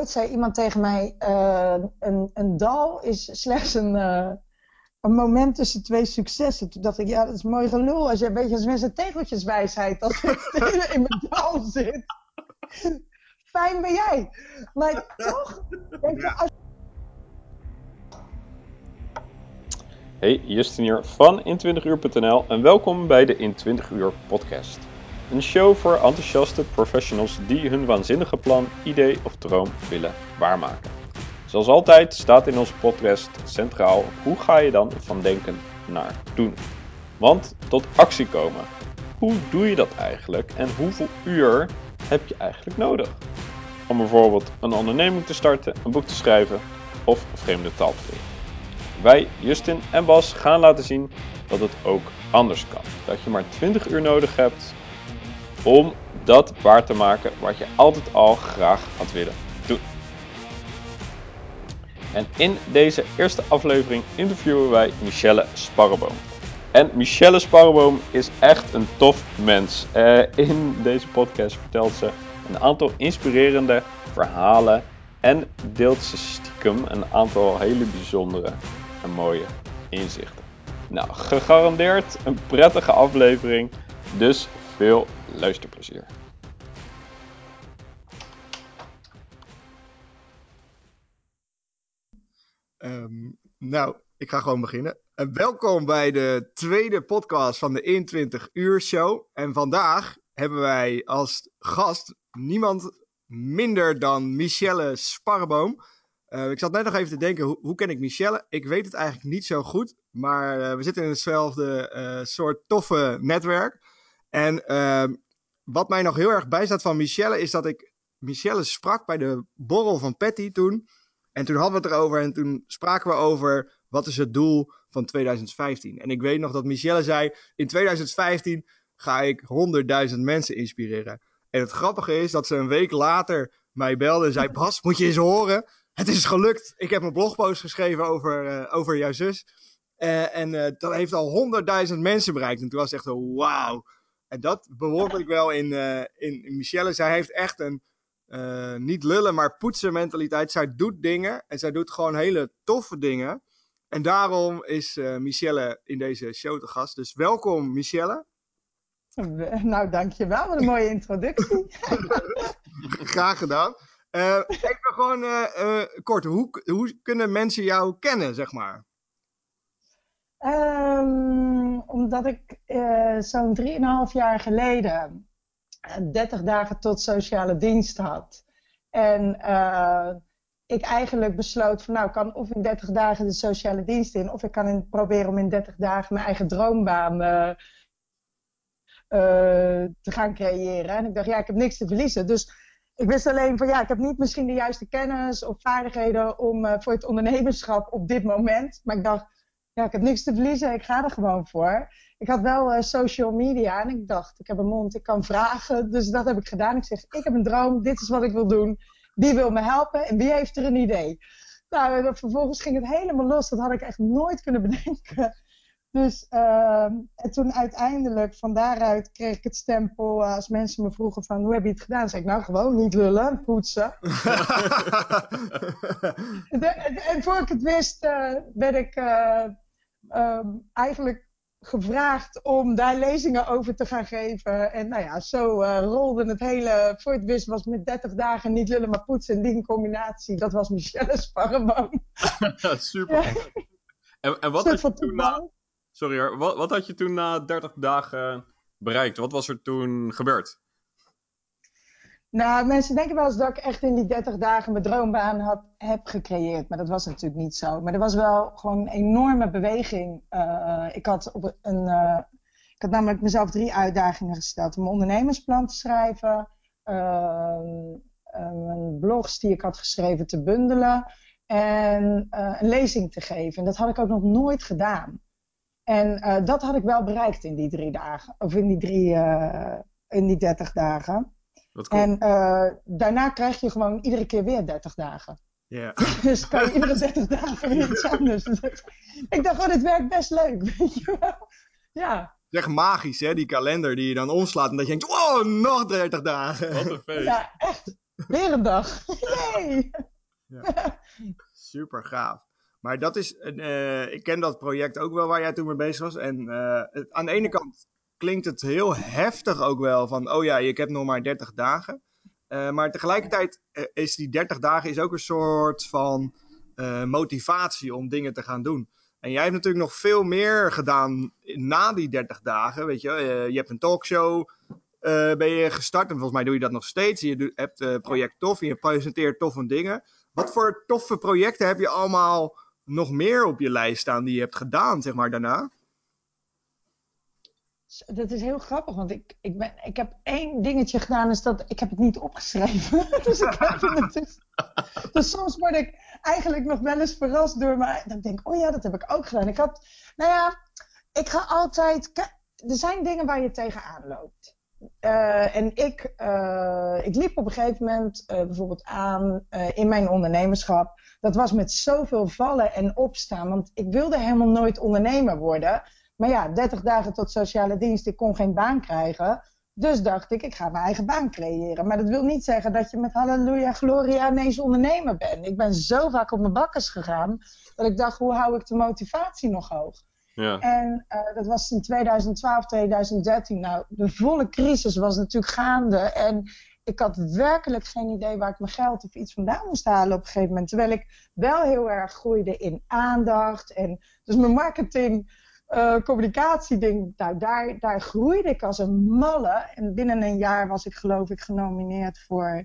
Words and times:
ooit 0.00 0.08
zei 0.10 0.28
iemand 0.28 0.54
tegen 0.54 0.80
mij: 0.80 1.14
eh, 1.18 1.74
een, 2.00 2.30
een 2.34 2.56
dal 2.56 3.02
is 3.02 3.40
slechts 3.40 3.74
een, 3.74 3.96
eh, 3.96 4.30
een 5.00 5.14
moment 5.14 5.54
tussen 5.54 5.82
twee 5.82 6.04
successen. 6.04 6.70
Toen 6.70 6.82
dacht 6.82 6.98
ik: 6.98 7.08
ja, 7.08 7.24
dat 7.24 7.34
is 7.34 7.42
mooi 7.42 7.68
gelul. 7.68 8.10
Als 8.10 8.18
je 8.18 8.26
een 8.26 8.34
beetje 8.34 8.54
als 8.54 8.64
mensen 8.64 8.94
tegeltjeswijsheid 8.94 10.02
als 10.02 10.22
ik 10.24 10.90
in 10.92 11.06
mijn 11.08 11.26
dal 11.28 11.60
zit. 11.60 12.04
Fijn 13.44 13.80
ben 13.80 13.92
jij. 13.92 14.30
Maar 14.74 15.14
toch, 15.16 15.62
denk 16.00 16.20
je, 16.20 16.32
als 16.36 16.50
Hey, 20.18 20.40
Justin 20.44 20.84
hier 20.84 21.04
van 21.04 21.40
in20uur.nl 21.40 22.44
en 22.48 22.62
welkom 22.62 23.06
bij 23.06 23.24
de 23.24 23.36
In 23.36 23.54
20 23.54 23.90
Uur 23.90 24.12
podcast. 24.28 24.89
Een 25.30 25.42
show 25.42 25.76
voor 25.76 25.94
enthousiaste 25.94 26.64
professionals 26.64 27.38
die 27.46 27.68
hun 27.68 27.84
waanzinnige 27.84 28.36
plan, 28.36 28.68
idee 28.82 29.18
of 29.22 29.34
droom 29.36 29.66
willen 29.88 30.14
waarmaken. 30.38 30.90
Zoals 31.46 31.66
altijd 31.66 32.14
staat 32.14 32.46
in 32.46 32.58
onze 32.58 32.74
podcast 32.74 33.30
centraal 33.44 34.04
hoe 34.22 34.36
ga 34.36 34.58
je 34.58 34.70
dan 34.70 34.90
van 34.98 35.20
denken 35.20 35.60
naar 35.86 36.14
doen. 36.34 36.54
Want 37.16 37.54
tot 37.68 37.86
actie 37.96 38.26
komen. 38.26 38.64
Hoe 39.18 39.34
doe 39.50 39.68
je 39.68 39.76
dat 39.76 39.94
eigenlijk 39.94 40.52
en 40.56 40.68
hoeveel 40.76 41.08
uur 41.24 41.68
heb 42.08 42.28
je 42.28 42.34
eigenlijk 42.38 42.76
nodig? 42.76 43.08
Om 43.88 43.96
bijvoorbeeld 43.96 44.50
een 44.60 44.72
onderneming 44.72 45.26
te 45.26 45.34
starten, 45.34 45.74
een 45.84 45.90
boek 45.90 46.04
te 46.04 46.14
schrijven 46.14 46.60
of 47.04 47.26
vreemde 47.34 47.74
taal 47.74 47.92
te 47.92 48.02
leren. 48.10 48.26
Wij, 49.02 49.28
Justin 49.40 49.80
en 49.92 50.04
Bas, 50.04 50.32
gaan 50.32 50.60
laten 50.60 50.84
zien 50.84 51.10
dat 51.46 51.60
het 51.60 51.72
ook 51.84 52.10
anders 52.30 52.66
kan. 52.68 52.82
Dat 53.06 53.22
je 53.22 53.30
maar 53.30 53.48
20 53.48 53.88
uur 53.88 54.00
nodig 54.00 54.36
hebt 54.36 54.74
om 55.62 55.92
dat 56.24 56.52
waar 56.62 56.84
te 56.84 56.94
maken 56.94 57.30
wat 57.40 57.58
je 57.58 57.66
altijd 57.76 58.14
al 58.14 58.34
graag 58.34 58.80
had 58.96 59.12
willen 59.12 59.34
doen. 59.66 59.78
En 62.14 62.26
in 62.36 62.58
deze 62.72 63.04
eerste 63.16 63.42
aflevering 63.48 64.02
interviewen 64.14 64.70
wij 64.70 64.90
Michelle 65.02 65.46
Sparreboom. 65.52 66.16
En 66.70 66.90
Michelle 66.94 67.38
Sparreboom 67.38 68.00
is 68.10 68.30
echt 68.38 68.74
een 68.74 68.86
tof 68.96 69.22
mens. 69.44 69.86
Uh, 69.96 70.22
in 70.34 70.76
deze 70.82 71.08
podcast 71.08 71.56
vertelt 71.56 71.92
ze 71.92 72.10
een 72.48 72.60
aantal 72.60 72.90
inspirerende 72.96 73.82
verhalen 74.12 74.82
en 75.20 75.44
deelt 75.72 76.02
ze 76.02 76.16
stiekem 76.16 76.84
een 76.88 77.04
aantal 77.12 77.58
hele 77.58 77.84
bijzondere 77.84 78.52
en 79.02 79.10
mooie 79.10 79.44
inzichten. 79.88 80.44
Nou, 80.88 81.08
gegarandeerd 81.12 82.16
een 82.24 82.38
prettige 82.46 82.92
aflevering, 82.92 83.70
dus 84.18 84.48
veel 84.76 85.06
luisterplezier. 85.38 86.06
Um, 92.78 93.38
nou, 93.58 93.96
ik 94.16 94.30
ga 94.30 94.40
gewoon 94.40 94.60
beginnen. 94.60 94.98
Uh, 95.16 95.26
welkom 95.32 95.84
bij 95.84 96.10
de 96.10 96.50
tweede 96.54 97.02
podcast 97.02 97.58
van 97.58 97.72
de 97.74 97.80
21 97.80 98.48
uur 98.52 98.80
show. 98.80 99.26
En 99.32 99.52
vandaag 99.52 100.16
hebben 100.32 100.60
wij 100.60 101.02
als 101.04 101.48
gast 101.58 102.14
niemand 102.30 102.98
minder 103.26 103.98
dan 103.98 104.36
Michelle 104.36 104.96
Sparreboom. 104.96 105.82
Uh, 106.28 106.50
ik 106.50 106.58
zat 106.58 106.72
net 106.72 106.84
nog 106.84 106.94
even 106.94 107.08
te 107.08 107.16
denken, 107.16 107.44
hoe, 107.44 107.58
hoe, 107.60 107.74
ken 107.74 107.90
ik 107.90 107.98
Michelle? 107.98 108.46
Ik 108.48 108.66
weet 108.66 108.84
het 108.84 108.94
eigenlijk 108.94 109.24
niet 109.24 109.44
zo 109.44 109.62
goed, 109.62 109.94
maar 110.10 110.60
uh, 110.60 110.74
we 110.74 110.82
zitten 110.82 111.02
in 111.02 111.08
hetzelfde 111.08 112.22
soort 112.24 112.62
toffe 112.66 113.18
netwerk. 113.20 113.78
En 114.30 114.66
ehm, 114.66 115.14
wat 115.62 115.88
mij 115.88 116.02
nog 116.02 116.16
heel 116.16 116.30
erg 116.30 116.48
bijstaat 116.48 116.82
van 116.82 116.96
Michelle 116.96 117.40
is 117.40 117.50
dat 117.50 117.66
ik 117.66 117.92
Michelle 118.18 118.64
sprak 118.64 119.06
bij 119.06 119.18
de 119.18 119.44
borrel 119.54 119.98
van 119.98 120.16
Patty 120.16 120.50
toen. 120.50 120.88
En 121.32 121.44
toen 121.44 121.56
hadden 121.56 121.80
we 121.80 121.88
het 121.88 121.96
erover 121.96 122.20
en 122.20 122.32
toen 122.32 122.64
spraken 122.66 123.10
we 123.10 123.16
over 123.16 123.78
wat 123.88 124.06
is 124.06 124.16
het 124.16 124.34
doel 124.34 124.72
van 124.90 125.04
2015. 125.04 125.98
En 125.98 126.10
ik 126.10 126.20
weet 126.20 126.40
nog 126.40 126.52
dat 126.52 126.64
Michelle 126.64 127.02
zei, 127.02 127.34
in 127.54 127.66
2015 127.66 128.66
ga 128.96 129.22
ik 129.22 129.42
100.000 130.10 130.18
mensen 130.18 130.56
inspireren. 130.56 131.20
En 131.50 131.60
het 131.60 131.70
grappige 131.70 132.18
is 132.18 132.30
dat 132.30 132.46
ze 132.46 132.56
een 132.56 132.68
week 132.68 132.90
later 132.90 133.54
mij 133.72 133.96
belde 133.96 134.26
en 134.26 134.32
zei, 134.32 134.48
Bas, 134.58 134.82
moet 134.82 134.98
je 134.98 135.06
eens 135.06 135.16
horen 135.16 135.64
het 136.00 136.08
is 136.08 136.24
gelukt. 136.24 136.74
Ik 136.76 136.90
heb 136.90 137.02
een 137.02 137.12
blogpost 137.12 137.60
geschreven 137.60 138.04
over, 138.04 138.44
uh, 138.44 138.66
over 138.70 138.96
jouw 138.96 139.12
zus. 139.12 139.46
Uh, 139.98 140.36
en 140.36 140.52
uh, 140.52 140.66
dat 140.78 140.94
heeft 140.94 141.12
al 141.12 141.30
honderdduizend 141.30 142.00
mensen 142.00 142.34
bereikt. 142.34 142.60
En 142.60 142.68
toen 142.68 142.78
was 142.80 142.90
het 142.90 143.00
echt 143.00 143.14
wauw. 143.34 143.82
En 144.30 144.40
dat 144.40 144.68
bewonder 144.76 145.20
ik 145.20 145.26
wel 145.26 145.50
in, 145.50 145.72
in, 146.16 146.44
in, 146.44 146.56
Michelle. 146.56 146.92
Zij 146.92 147.12
heeft 147.12 147.32
echt 147.32 147.60
een, 147.60 147.82
niet 148.84 149.04
lullen, 149.04 149.34
maar 149.34 149.56
poetsen 149.56 149.92
mentaliteit. 149.92 150.50
Zij 150.50 150.74
doet 150.74 151.02
dingen 151.02 151.44
en 151.48 151.58
zij 151.58 151.70
doet 151.70 151.90
gewoon 151.90 152.16
hele 152.16 152.52
toffe 152.64 152.98
dingen. 152.98 153.42
En 153.88 154.02
daarom 154.02 154.64
is 154.64 154.96
Michelle 155.18 155.80
in 155.84 155.98
deze 155.98 156.32
show 156.32 156.60
te 156.60 156.66
gast. 156.66 156.96
Dus 156.96 157.14
welkom, 157.14 157.72
Michelle. 157.72 158.26
Nou, 159.62 159.90
dankjewel. 159.90 160.48
Wat 160.48 160.60
een 160.60 160.64
mooie 160.64 160.88
introductie. 160.88 161.64
Graag 163.14 163.38
gedaan. 163.38 163.74
Uh, 164.10 164.42
even 164.48 164.78
gewoon 164.80 165.22
uh, 165.22 165.82
kort, 166.02 166.24
hoe, 166.24 166.62
hoe 166.64 166.98
kunnen 167.02 167.32
mensen 167.32 167.62
jou 167.62 167.98
kennen, 167.98 168.34
zeg 168.34 168.52
maar? 168.52 168.84
Omdat 172.12 172.26
ik 172.26 172.58
zo'n 173.22 173.56
3,5 173.60 174.12
jaar 174.12 174.40
geleden 174.40 175.28
30 176.12 176.42
dagen 176.42 176.80
tot 176.80 177.00
sociale 177.00 177.56
dienst 177.56 177.96
had. 177.96 178.44
En 178.90 179.34
ik 180.66 180.82
eigenlijk 180.82 181.36
besloot 181.36 181.82
van 181.82 181.94
nou, 181.94 182.06
ik 182.06 182.12
kan 182.12 182.34
of 182.34 182.50
in 182.50 182.62
30 182.62 182.90
dagen 182.90 183.26
de 183.26 183.32
sociale 183.32 183.84
dienst 183.84 184.14
in, 184.14 184.30
of 184.30 184.42
ik 184.42 184.50
kan 184.50 184.88
proberen 184.88 185.28
om 185.28 185.38
in 185.38 185.48
30 185.48 185.76
dagen 185.76 186.14
mijn 186.14 186.26
eigen 186.26 186.48
droombaan 186.48 187.18
te 190.00 190.10
gaan 190.10 190.34
creëren. 190.34 190.96
En 190.96 191.06
ik 191.06 191.14
dacht, 191.14 191.26
ja, 191.26 191.38
ik 191.38 191.46
heb 191.46 191.56
niks 191.56 191.76
te 191.76 191.86
verliezen. 191.86 192.26
Dus 192.26 192.50
ik 192.94 193.08
wist 193.08 193.26
alleen 193.26 193.58
van 193.58 193.66
ja, 193.66 193.82
ik 193.82 193.88
heb 193.88 193.98
niet 193.98 194.18
misschien 194.18 194.46
de 194.46 194.52
juiste 194.52 194.88
kennis 194.88 195.44
of 195.44 195.60
vaardigheden 195.60 196.38
om, 196.38 196.64
uh, 196.64 196.74
voor 196.78 196.92
het 196.92 197.04
ondernemerschap 197.04 197.92
op 197.92 198.08
dit 198.08 198.22
moment. 198.22 198.80
Maar 198.84 198.96
ik 198.96 199.04
dacht, 199.04 199.39
ja, 199.80 199.86
ik 199.86 199.92
heb 199.92 200.02
niks 200.02 200.22
te 200.22 200.34
verliezen, 200.34 200.72
ik 200.72 200.82
ga 200.82 201.04
er 201.04 201.10
gewoon 201.10 201.46
voor. 201.46 201.88
Ik 202.18 202.28
had 202.28 202.40
wel 202.40 202.74
uh, 202.74 202.80
social 202.80 203.32
media 203.32 203.82
en 203.82 203.88
ik 203.88 204.08
dacht, 204.08 204.40
ik 204.40 204.46
heb 204.46 204.58
een 204.58 204.66
mond, 204.66 204.94
ik 204.94 205.02
kan 205.02 205.24
vragen. 205.24 205.90
Dus 205.90 206.10
dat 206.10 206.24
heb 206.24 206.38
ik 206.38 206.48
gedaan. 206.48 206.76
Ik 206.76 206.84
zeg, 206.84 207.04
ik 207.04 207.24
heb 207.24 207.34
een 207.34 207.42
droom, 207.42 207.82
dit 207.82 208.00
is 208.00 208.08
wat 208.08 208.22
ik 208.22 208.32
wil 208.32 208.46
doen. 208.46 208.78
Wie 209.14 209.34
wil 209.34 209.50
me 209.50 209.62
helpen 209.62 210.06
en 210.06 210.16
wie 210.16 210.32
heeft 210.32 210.56
er 210.56 210.64
een 210.64 210.76
idee? 210.76 211.18
Nou, 211.68 212.16
vervolgens 212.16 212.62
ging 212.62 212.76
het 212.76 212.98
helemaal 212.98 213.26
los. 213.26 213.48
Dat 213.48 213.58
had 213.58 213.72
ik 213.72 213.80
echt 213.80 213.98
nooit 213.98 214.40
kunnen 214.40 214.62
bedenken. 214.68 215.34
Dus 215.90 216.26
uh, 216.30 216.84
en 217.14 217.30
toen 217.30 217.52
uiteindelijk, 217.52 218.34
van 218.34 218.54
daaruit 218.54 219.10
kreeg 219.12 219.36
ik 219.36 219.44
het 219.44 219.56
stempel 219.56 220.22
uh, 220.22 220.34
als 220.34 220.48
mensen 220.48 220.84
me 220.84 220.92
vroegen 220.92 221.24
van 221.24 221.42
hoe 221.42 221.54
heb 221.54 221.62
je 221.62 221.70
het 221.70 221.80
gedaan? 221.80 222.08
zei 222.08 222.22
ik 222.22 222.28
nou 222.28 222.42
gewoon 222.42 222.76
niet 222.76 222.94
lullen, 222.94 223.44
poetsen. 223.44 223.94
en, 226.50 226.96
en, 226.96 227.22
voor 227.22 227.38
ik 227.38 227.48
het 227.48 227.62
wist 227.62 228.04
uh, 228.04 228.34
werd 228.54 228.74
ik 228.74 228.94
um, 230.14 230.70
eigenlijk 230.72 231.28
gevraagd 231.60 232.44
om 232.44 232.74
daar 232.74 232.96
lezingen 232.96 233.46
over 233.46 233.74
te 233.74 233.86
gaan 233.86 234.06
geven. 234.06 234.72
En 234.72 234.88
nou 234.88 235.02
ja, 235.02 235.20
zo 235.20 235.62
rolde 235.80 236.24
het 236.24 236.40
hele, 236.40 236.94
voor 236.96 237.12
het 237.12 237.24
wist 237.24 237.46
was 237.46 237.64
met 237.64 237.86
30 237.86 238.14
dagen 238.14 238.52
niet 238.52 238.68
lullen 238.68 238.90
maar 238.90 239.04
poetsen. 239.04 239.36
En 239.36 239.42
die 239.42 239.64
combinatie, 239.64 240.36
dat 240.36 240.52
was 240.52 240.68
Michelle 240.68 241.16
Sparreboom. 241.26 242.04
Super. 242.78 243.22
Ja. 243.22 243.32
En, 244.20 244.38
en 244.38 244.52
wat 244.52 244.64
had 244.64 244.80
je 244.80 244.92
toen 244.92 245.14
na, 245.14 245.48
Sorry 245.90 246.18
hoor, 246.18 246.38
wat, 246.38 246.56
wat 246.56 246.70
had 246.70 246.86
je 246.86 246.94
toen 246.94 247.14
na 247.14 247.40
30 247.40 247.72
dagen 247.76 248.44
bereikt? 248.78 249.16
Wat 249.16 249.32
was 249.32 249.48
er 249.48 249.62
toen 249.62 250.12
gebeurd? 250.14 250.60
Nou, 252.30 252.66
mensen 252.66 252.94
denken 252.94 253.14
wel 253.14 253.24
eens 253.24 253.36
dat 253.36 253.48
ik 253.48 253.56
echt 253.56 253.82
in 253.82 253.94
die 253.94 254.06
30 254.06 254.36
dagen 254.36 254.72
mijn 254.72 254.84
droombaan 254.84 255.40
had, 255.40 255.64
heb 255.76 256.06
gecreëerd. 256.06 256.68
Maar 256.68 256.78
dat 256.78 256.88
was 256.88 257.06
natuurlijk 257.06 257.40
niet 257.40 257.54
zo. 257.54 257.80
Maar 257.80 257.92
er 257.92 257.98
was 257.98 258.14
wel 258.14 258.50
gewoon 258.54 258.78
een 258.78 258.88
enorme 258.88 259.50
beweging. 259.50 260.22
Uh, 260.30 260.88
ik, 260.92 261.06
had 261.06 261.32
op 261.32 261.56
een, 261.62 261.86
uh, 261.86 262.18
ik 262.74 262.82
had 262.82 262.90
namelijk 262.90 263.20
mezelf 263.20 263.50
drie 263.50 263.74
uitdagingen 263.74 264.34
gesteld. 264.34 264.76
Om 264.76 264.82
een 264.82 264.90
ondernemersplan 264.90 265.66
te 265.66 265.74
schrijven. 265.74 266.48
Uh, 266.84 267.58
mijn 268.66 268.98
blogs 269.00 269.38
die 269.38 269.50
ik 269.50 269.60
had 269.60 269.78
geschreven 269.78 270.26
te 270.26 270.42
bundelen. 270.42 271.04
En 271.46 272.26
een 272.30 272.68
lezing 272.68 273.12
te 273.12 273.20
geven. 273.20 273.58
En 273.58 273.64
dat 273.64 273.76
had 273.76 273.88
ik 273.88 273.98
ook 273.98 274.08
nog 274.08 274.22
nooit 274.22 274.62
gedaan. 274.62 275.20
En 275.84 276.44
dat 276.44 276.62
had 276.62 276.74
ik 276.74 276.82
wel 276.82 277.04
bereikt 277.04 277.44
in 277.44 277.54
die 277.54 277.70
drie 277.70 277.92
dagen. 277.92 278.34
Of 278.38 278.54
in 278.54 278.66
die, 278.68 278.78
drie, 278.78 279.14
in 280.08 280.26
die 280.26 280.36
30 280.36 280.72
dagen. 280.72 281.34
Wat 281.72 281.88
cool. 281.88 282.02
En 282.02 282.16
uh, 282.20 282.72
daarna 282.84 283.28
krijg 283.28 283.60
je 283.60 283.70
gewoon 283.70 283.98
iedere 283.98 284.26
keer 284.26 284.44
weer 284.44 284.66
30 284.66 284.94
dagen. 284.94 285.40
Ja. 285.66 285.92
dus 286.22 286.48
kan 286.48 286.64
je 286.64 286.72
iedere 286.72 286.98
30 286.98 287.26
dagen 287.26 287.68
weer 287.68 287.90
iets 287.90 288.04
anders. 288.04 288.44
ik 289.28 289.42
dacht, 289.42 289.60
oh, 289.60 289.66
dit 289.66 289.82
werkt 289.82 290.08
best 290.08 290.30
leuk. 290.30 290.62
Weet 290.62 290.94
je 290.94 291.16
wel? 291.20 291.48
Ja. 291.92 292.38
Echt 292.50 292.68
magisch, 292.68 293.20
hè, 293.20 293.34
die 293.34 293.46
kalender 293.46 293.96
die 293.96 294.08
je 294.08 294.14
dan 294.14 294.30
omslaat. 294.30 294.70
En 294.70 294.76
dat 294.76 294.86
je 294.86 294.96
denkt, 294.96 295.06
wow, 295.06 295.44
nog 295.44 295.84
30 295.84 296.22
dagen. 296.22 296.72
Wat 296.72 296.90
een 296.90 297.02
feest. 297.04 297.24
Ja, 297.24 297.50
echt. 297.56 297.96
Weer 298.28 298.52
een 298.52 298.62
dag. 298.62 299.04
Yay! 299.06 299.90
Super 301.52 302.04
gaaf. 302.04 302.48
Maar 302.80 302.98
dat 302.98 303.16
is, 303.16 303.32
uh, 303.32 304.12
ik 304.12 304.22
ken 304.22 304.40
dat 304.40 304.58
project 304.58 304.98
ook 304.98 305.12
wel 305.12 305.26
waar 305.26 305.40
jij 305.40 305.52
toen 305.52 305.66
mee 305.66 305.76
bezig 305.76 306.00
was. 306.00 306.16
En 306.16 306.40
uh, 306.40 306.82
het, 306.90 307.12
aan 307.12 307.26
de 307.26 307.32
ene 307.32 307.48
kant 307.48 307.88
klinkt 308.20 308.44
het 308.44 308.60
heel 308.60 308.96
heftig 308.96 309.62
ook 309.62 309.80
wel 309.80 310.08
van, 310.08 310.32
oh 310.32 310.44
ja, 310.44 310.58
ik 310.58 310.76
heb 310.76 310.88
nog 310.88 311.04
maar 311.04 311.22
30 311.22 311.52
dagen. 311.52 312.02
Uh, 312.48 312.70
maar 312.70 312.90
tegelijkertijd 312.90 313.60
is 313.92 314.16
die 314.16 314.28
30 314.28 314.58
dagen 314.58 314.90
is 314.90 314.98
ook 314.98 315.12
een 315.12 315.18
soort 315.18 315.86
van 315.86 316.34
motivatie 317.04 317.94
om 317.94 318.08
dingen 318.08 318.32
te 318.32 318.42
gaan 318.42 318.62
doen. 318.62 318.88
En 319.20 319.30
jij 319.30 319.42
hebt 319.42 319.54
natuurlijk 319.54 319.84
nog 319.84 319.94
veel 319.94 320.22
meer 320.22 320.72
gedaan 320.72 321.32
na 321.54 321.92
die 321.92 322.08
30 322.08 322.40
dagen. 322.40 322.86
Weet 322.86 323.00
je, 323.00 323.10
je 323.50 323.56
hebt 323.56 323.70
een 323.70 323.78
talkshow, 323.78 324.48
ben 325.38 325.48
je 325.48 325.70
gestart 325.70 326.10
en 326.10 326.14
volgens 326.14 326.32
mij 326.32 326.44
doe 326.44 326.54
je 326.54 326.60
dat 326.60 326.70
nog 326.70 326.84
steeds. 326.84 327.20
Je 327.20 327.52
hebt 327.54 328.02
project 328.02 328.34
Tof 328.38 328.60
en 328.60 328.66
je 328.66 328.74
presenteert 328.74 329.38
toffe 329.38 329.66
dingen. 329.66 330.02
Wat 330.32 330.52
voor 330.52 330.84
toffe 330.86 331.16
projecten 331.18 331.66
heb 331.66 331.78
je 331.78 331.88
allemaal 331.88 332.58
nog 332.84 333.10
meer 333.10 333.44
op 333.44 333.60
je 333.60 333.70
lijst 333.70 334.00
staan 334.00 334.24
die 334.24 334.34
je 334.34 334.40
hebt 334.40 334.56
gedaan, 334.56 335.02
zeg 335.02 335.14
maar, 335.14 335.30
daarna? 335.30 335.70
Dat 338.06 338.30
is 338.30 338.40
heel 338.40 338.58
grappig, 338.58 338.94
want 338.94 339.10
ik, 339.10 339.36
ik, 339.40 339.58
ben, 339.58 339.72
ik 339.84 339.96
heb 339.96 340.12
één 340.22 340.62
dingetje 340.62 341.00
gedaan, 341.00 341.30
is 341.30 341.42
dat 341.42 341.64
ik 341.66 341.80
heb 341.80 341.90
het 341.90 341.98
niet 341.98 342.18
opgeschreven. 342.18 343.06
dus 343.24 343.40
ik 343.40 343.56
heb 343.58 343.80
het 343.80 344.38
dus, 345.12 345.30
soms 345.30 345.56
word 345.56 345.76
ik 345.76 346.18
eigenlijk 346.22 346.64
nog 346.64 346.80
wel 346.80 347.00
eens 347.00 347.16
verrast 347.16 347.60
door 347.60 347.76
maar 347.76 348.02
Dan 348.06 348.20
denk 348.20 348.40
ik, 348.40 348.48
oh 348.48 348.56
ja, 348.56 348.70
dat 348.70 348.82
heb 348.82 348.94
ik 348.94 349.12
ook 349.12 349.26
gedaan. 349.26 349.48
Ik 349.48 349.56
had, 349.56 349.86
nou 350.16 350.30
ja, 350.30 350.58
ik 351.12 351.28
ga 351.28 351.44
altijd. 351.48 352.10
Er 352.56 352.76
zijn 352.76 353.02
dingen 353.02 353.26
waar 353.26 353.40
je 353.40 353.50
tegenaan 353.50 354.06
loopt. 354.06 354.58
Uh, 355.00 355.56
en 355.56 355.76
ik, 355.76 356.12
uh, 356.16 357.00
ik 357.04 357.14
liep 357.14 357.38
op 357.38 357.46
een 357.46 357.52
gegeven 357.52 357.86
moment 357.86 358.24
uh, 358.26 358.36
bijvoorbeeld 358.36 358.84
aan 358.84 359.46
in 359.74 359.88
mijn 359.88 360.08
ondernemerschap 360.08 361.00
dat 361.20 361.34
was 361.34 361.52
met 361.52 361.72
zoveel 361.72 362.28
vallen 362.28 362.72
en 362.72 362.96
opstaan. 362.96 363.48
Want 363.48 363.70
ik 363.74 363.86
wilde 363.92 364.18
helemaal 364.18 364.48
nooit 364.48 364.78
ondernemer 364.78 365.38
worden. 365.38 365.82
Maar 366.20 366.28
ja, 366.28 366.48
30 366.48 366.80
dagen 366.80 367.12
tot 367.12 367.30
sociale 367.30 367.76
dienst, 367.76 368.06
ik 368.06 368.16
kon 368.16 368.36
geen 368.36 368.54
baan 368.54 368.80
krijgen. 368.80 369.42
Dus 369.72 370.02
dacht 370.02 370.30
ik, 370.30 370.42
ik 370.42 370.54
ga 370.54 370.68
mijn 370.68 370.84
eigen 370.84 371.06
baan 371.06 371.30
creëren. 371.30 371.86
Maar 371.86 371.96
dat 371.96 372.08
wil 372.08 372.22
niet 372.22 372.44
zeggen 372.44 372.72
dat 372.72 372.90
je 372.90 372.96
met 372.96 373.12
halleluja, 373.12 373.72
gloria 373.72 374.30
ineens 374.30 374.58
ondernemer 374.58 375.16
bent. 375.16 375.46
Ik 375.46 375.56
ben 375.56 375.74
zo 375.74 376.08
vaak 376.08 376.32
op 376.32 376.40
mijn 376.40 376.52
bakkers 376.52 376.88
gegaan, 376.88 377.38
dat 377.74 377.86
ik 377.86 377.96
dacht, 377.96 378.18
hoe 378.18 378.34
hou 378.34 378.56
ik 378.56 378.66
de 378.66 378.74
motivatie 378.74 379.50
nog 379.50 379.68
hoog? 379.68 380.02
Ja. 380.34 380.58
En 380.58 381.06
uh, 381.08 381.34
dat 381.34 381.46
was 381.46 381.70
in 381.70 381.82
2012, 381.82 382.66
2013. 382.66 383.60
Nou, 383.60 383.84
de 383.88 384.08
volle 384.08 384.48
crisis 384.48 384.96
was 384.96 385.16
natuurlijk 385.16 385.52
gaande. 385.52 385.98
En 385.98 386.50
ik 386.84 386.98
had 386.98 387.16
werkelijk 387.16 387.84
geen 387.84 388.08
idee 388.08 388.36
waar 388.36 388.50
ik 388.50 388.58
mijn 388.58 388.72
geld 388.72 389.04
of 389.04 389.14
iets 389.14 389.32
vandaan 389.32 389.66
moest 389.66 389.84
halen 389.84 390.16
op 390.16 390.20
een 390.20 390.26
gegeven 390.26 390.48
moment. 390.48 390.68
Terwijl 390.68 390.90
ik 390.90 391.30
wel 391.34 391.62
heel 391.62 391.90
erg 391.90 392.12
groeide 392.12 392.56
in 392.56 392.82
aandacht. 392.86 393.72
En 393.72 393.98
dus 394.24 394.36
mijn 394.36 394.52
marketing, 394.52 395.39
uh, 395.70 395.96
communicatie 395.96 396.78
ding, 396.78 397.12
nou, 397.16 397.38
daar, 397.38 397.78
daar 397.78 398.00
groeide 398.00 398.48
ik 398.48 398.62
als 398.62 398.78
een 398.78 399.04
malle. 399.04 399.70
En 399.74 399.94
binnen 399.94 400.22
een 400.22 400.36
jaar 400.36 400.68
was 400.68 400.86
ik 400.86 400.94
geloof 400.94 401.30
ik 401.30 401.40
genomineerd 401.40 402.18
voor 402.18 402.64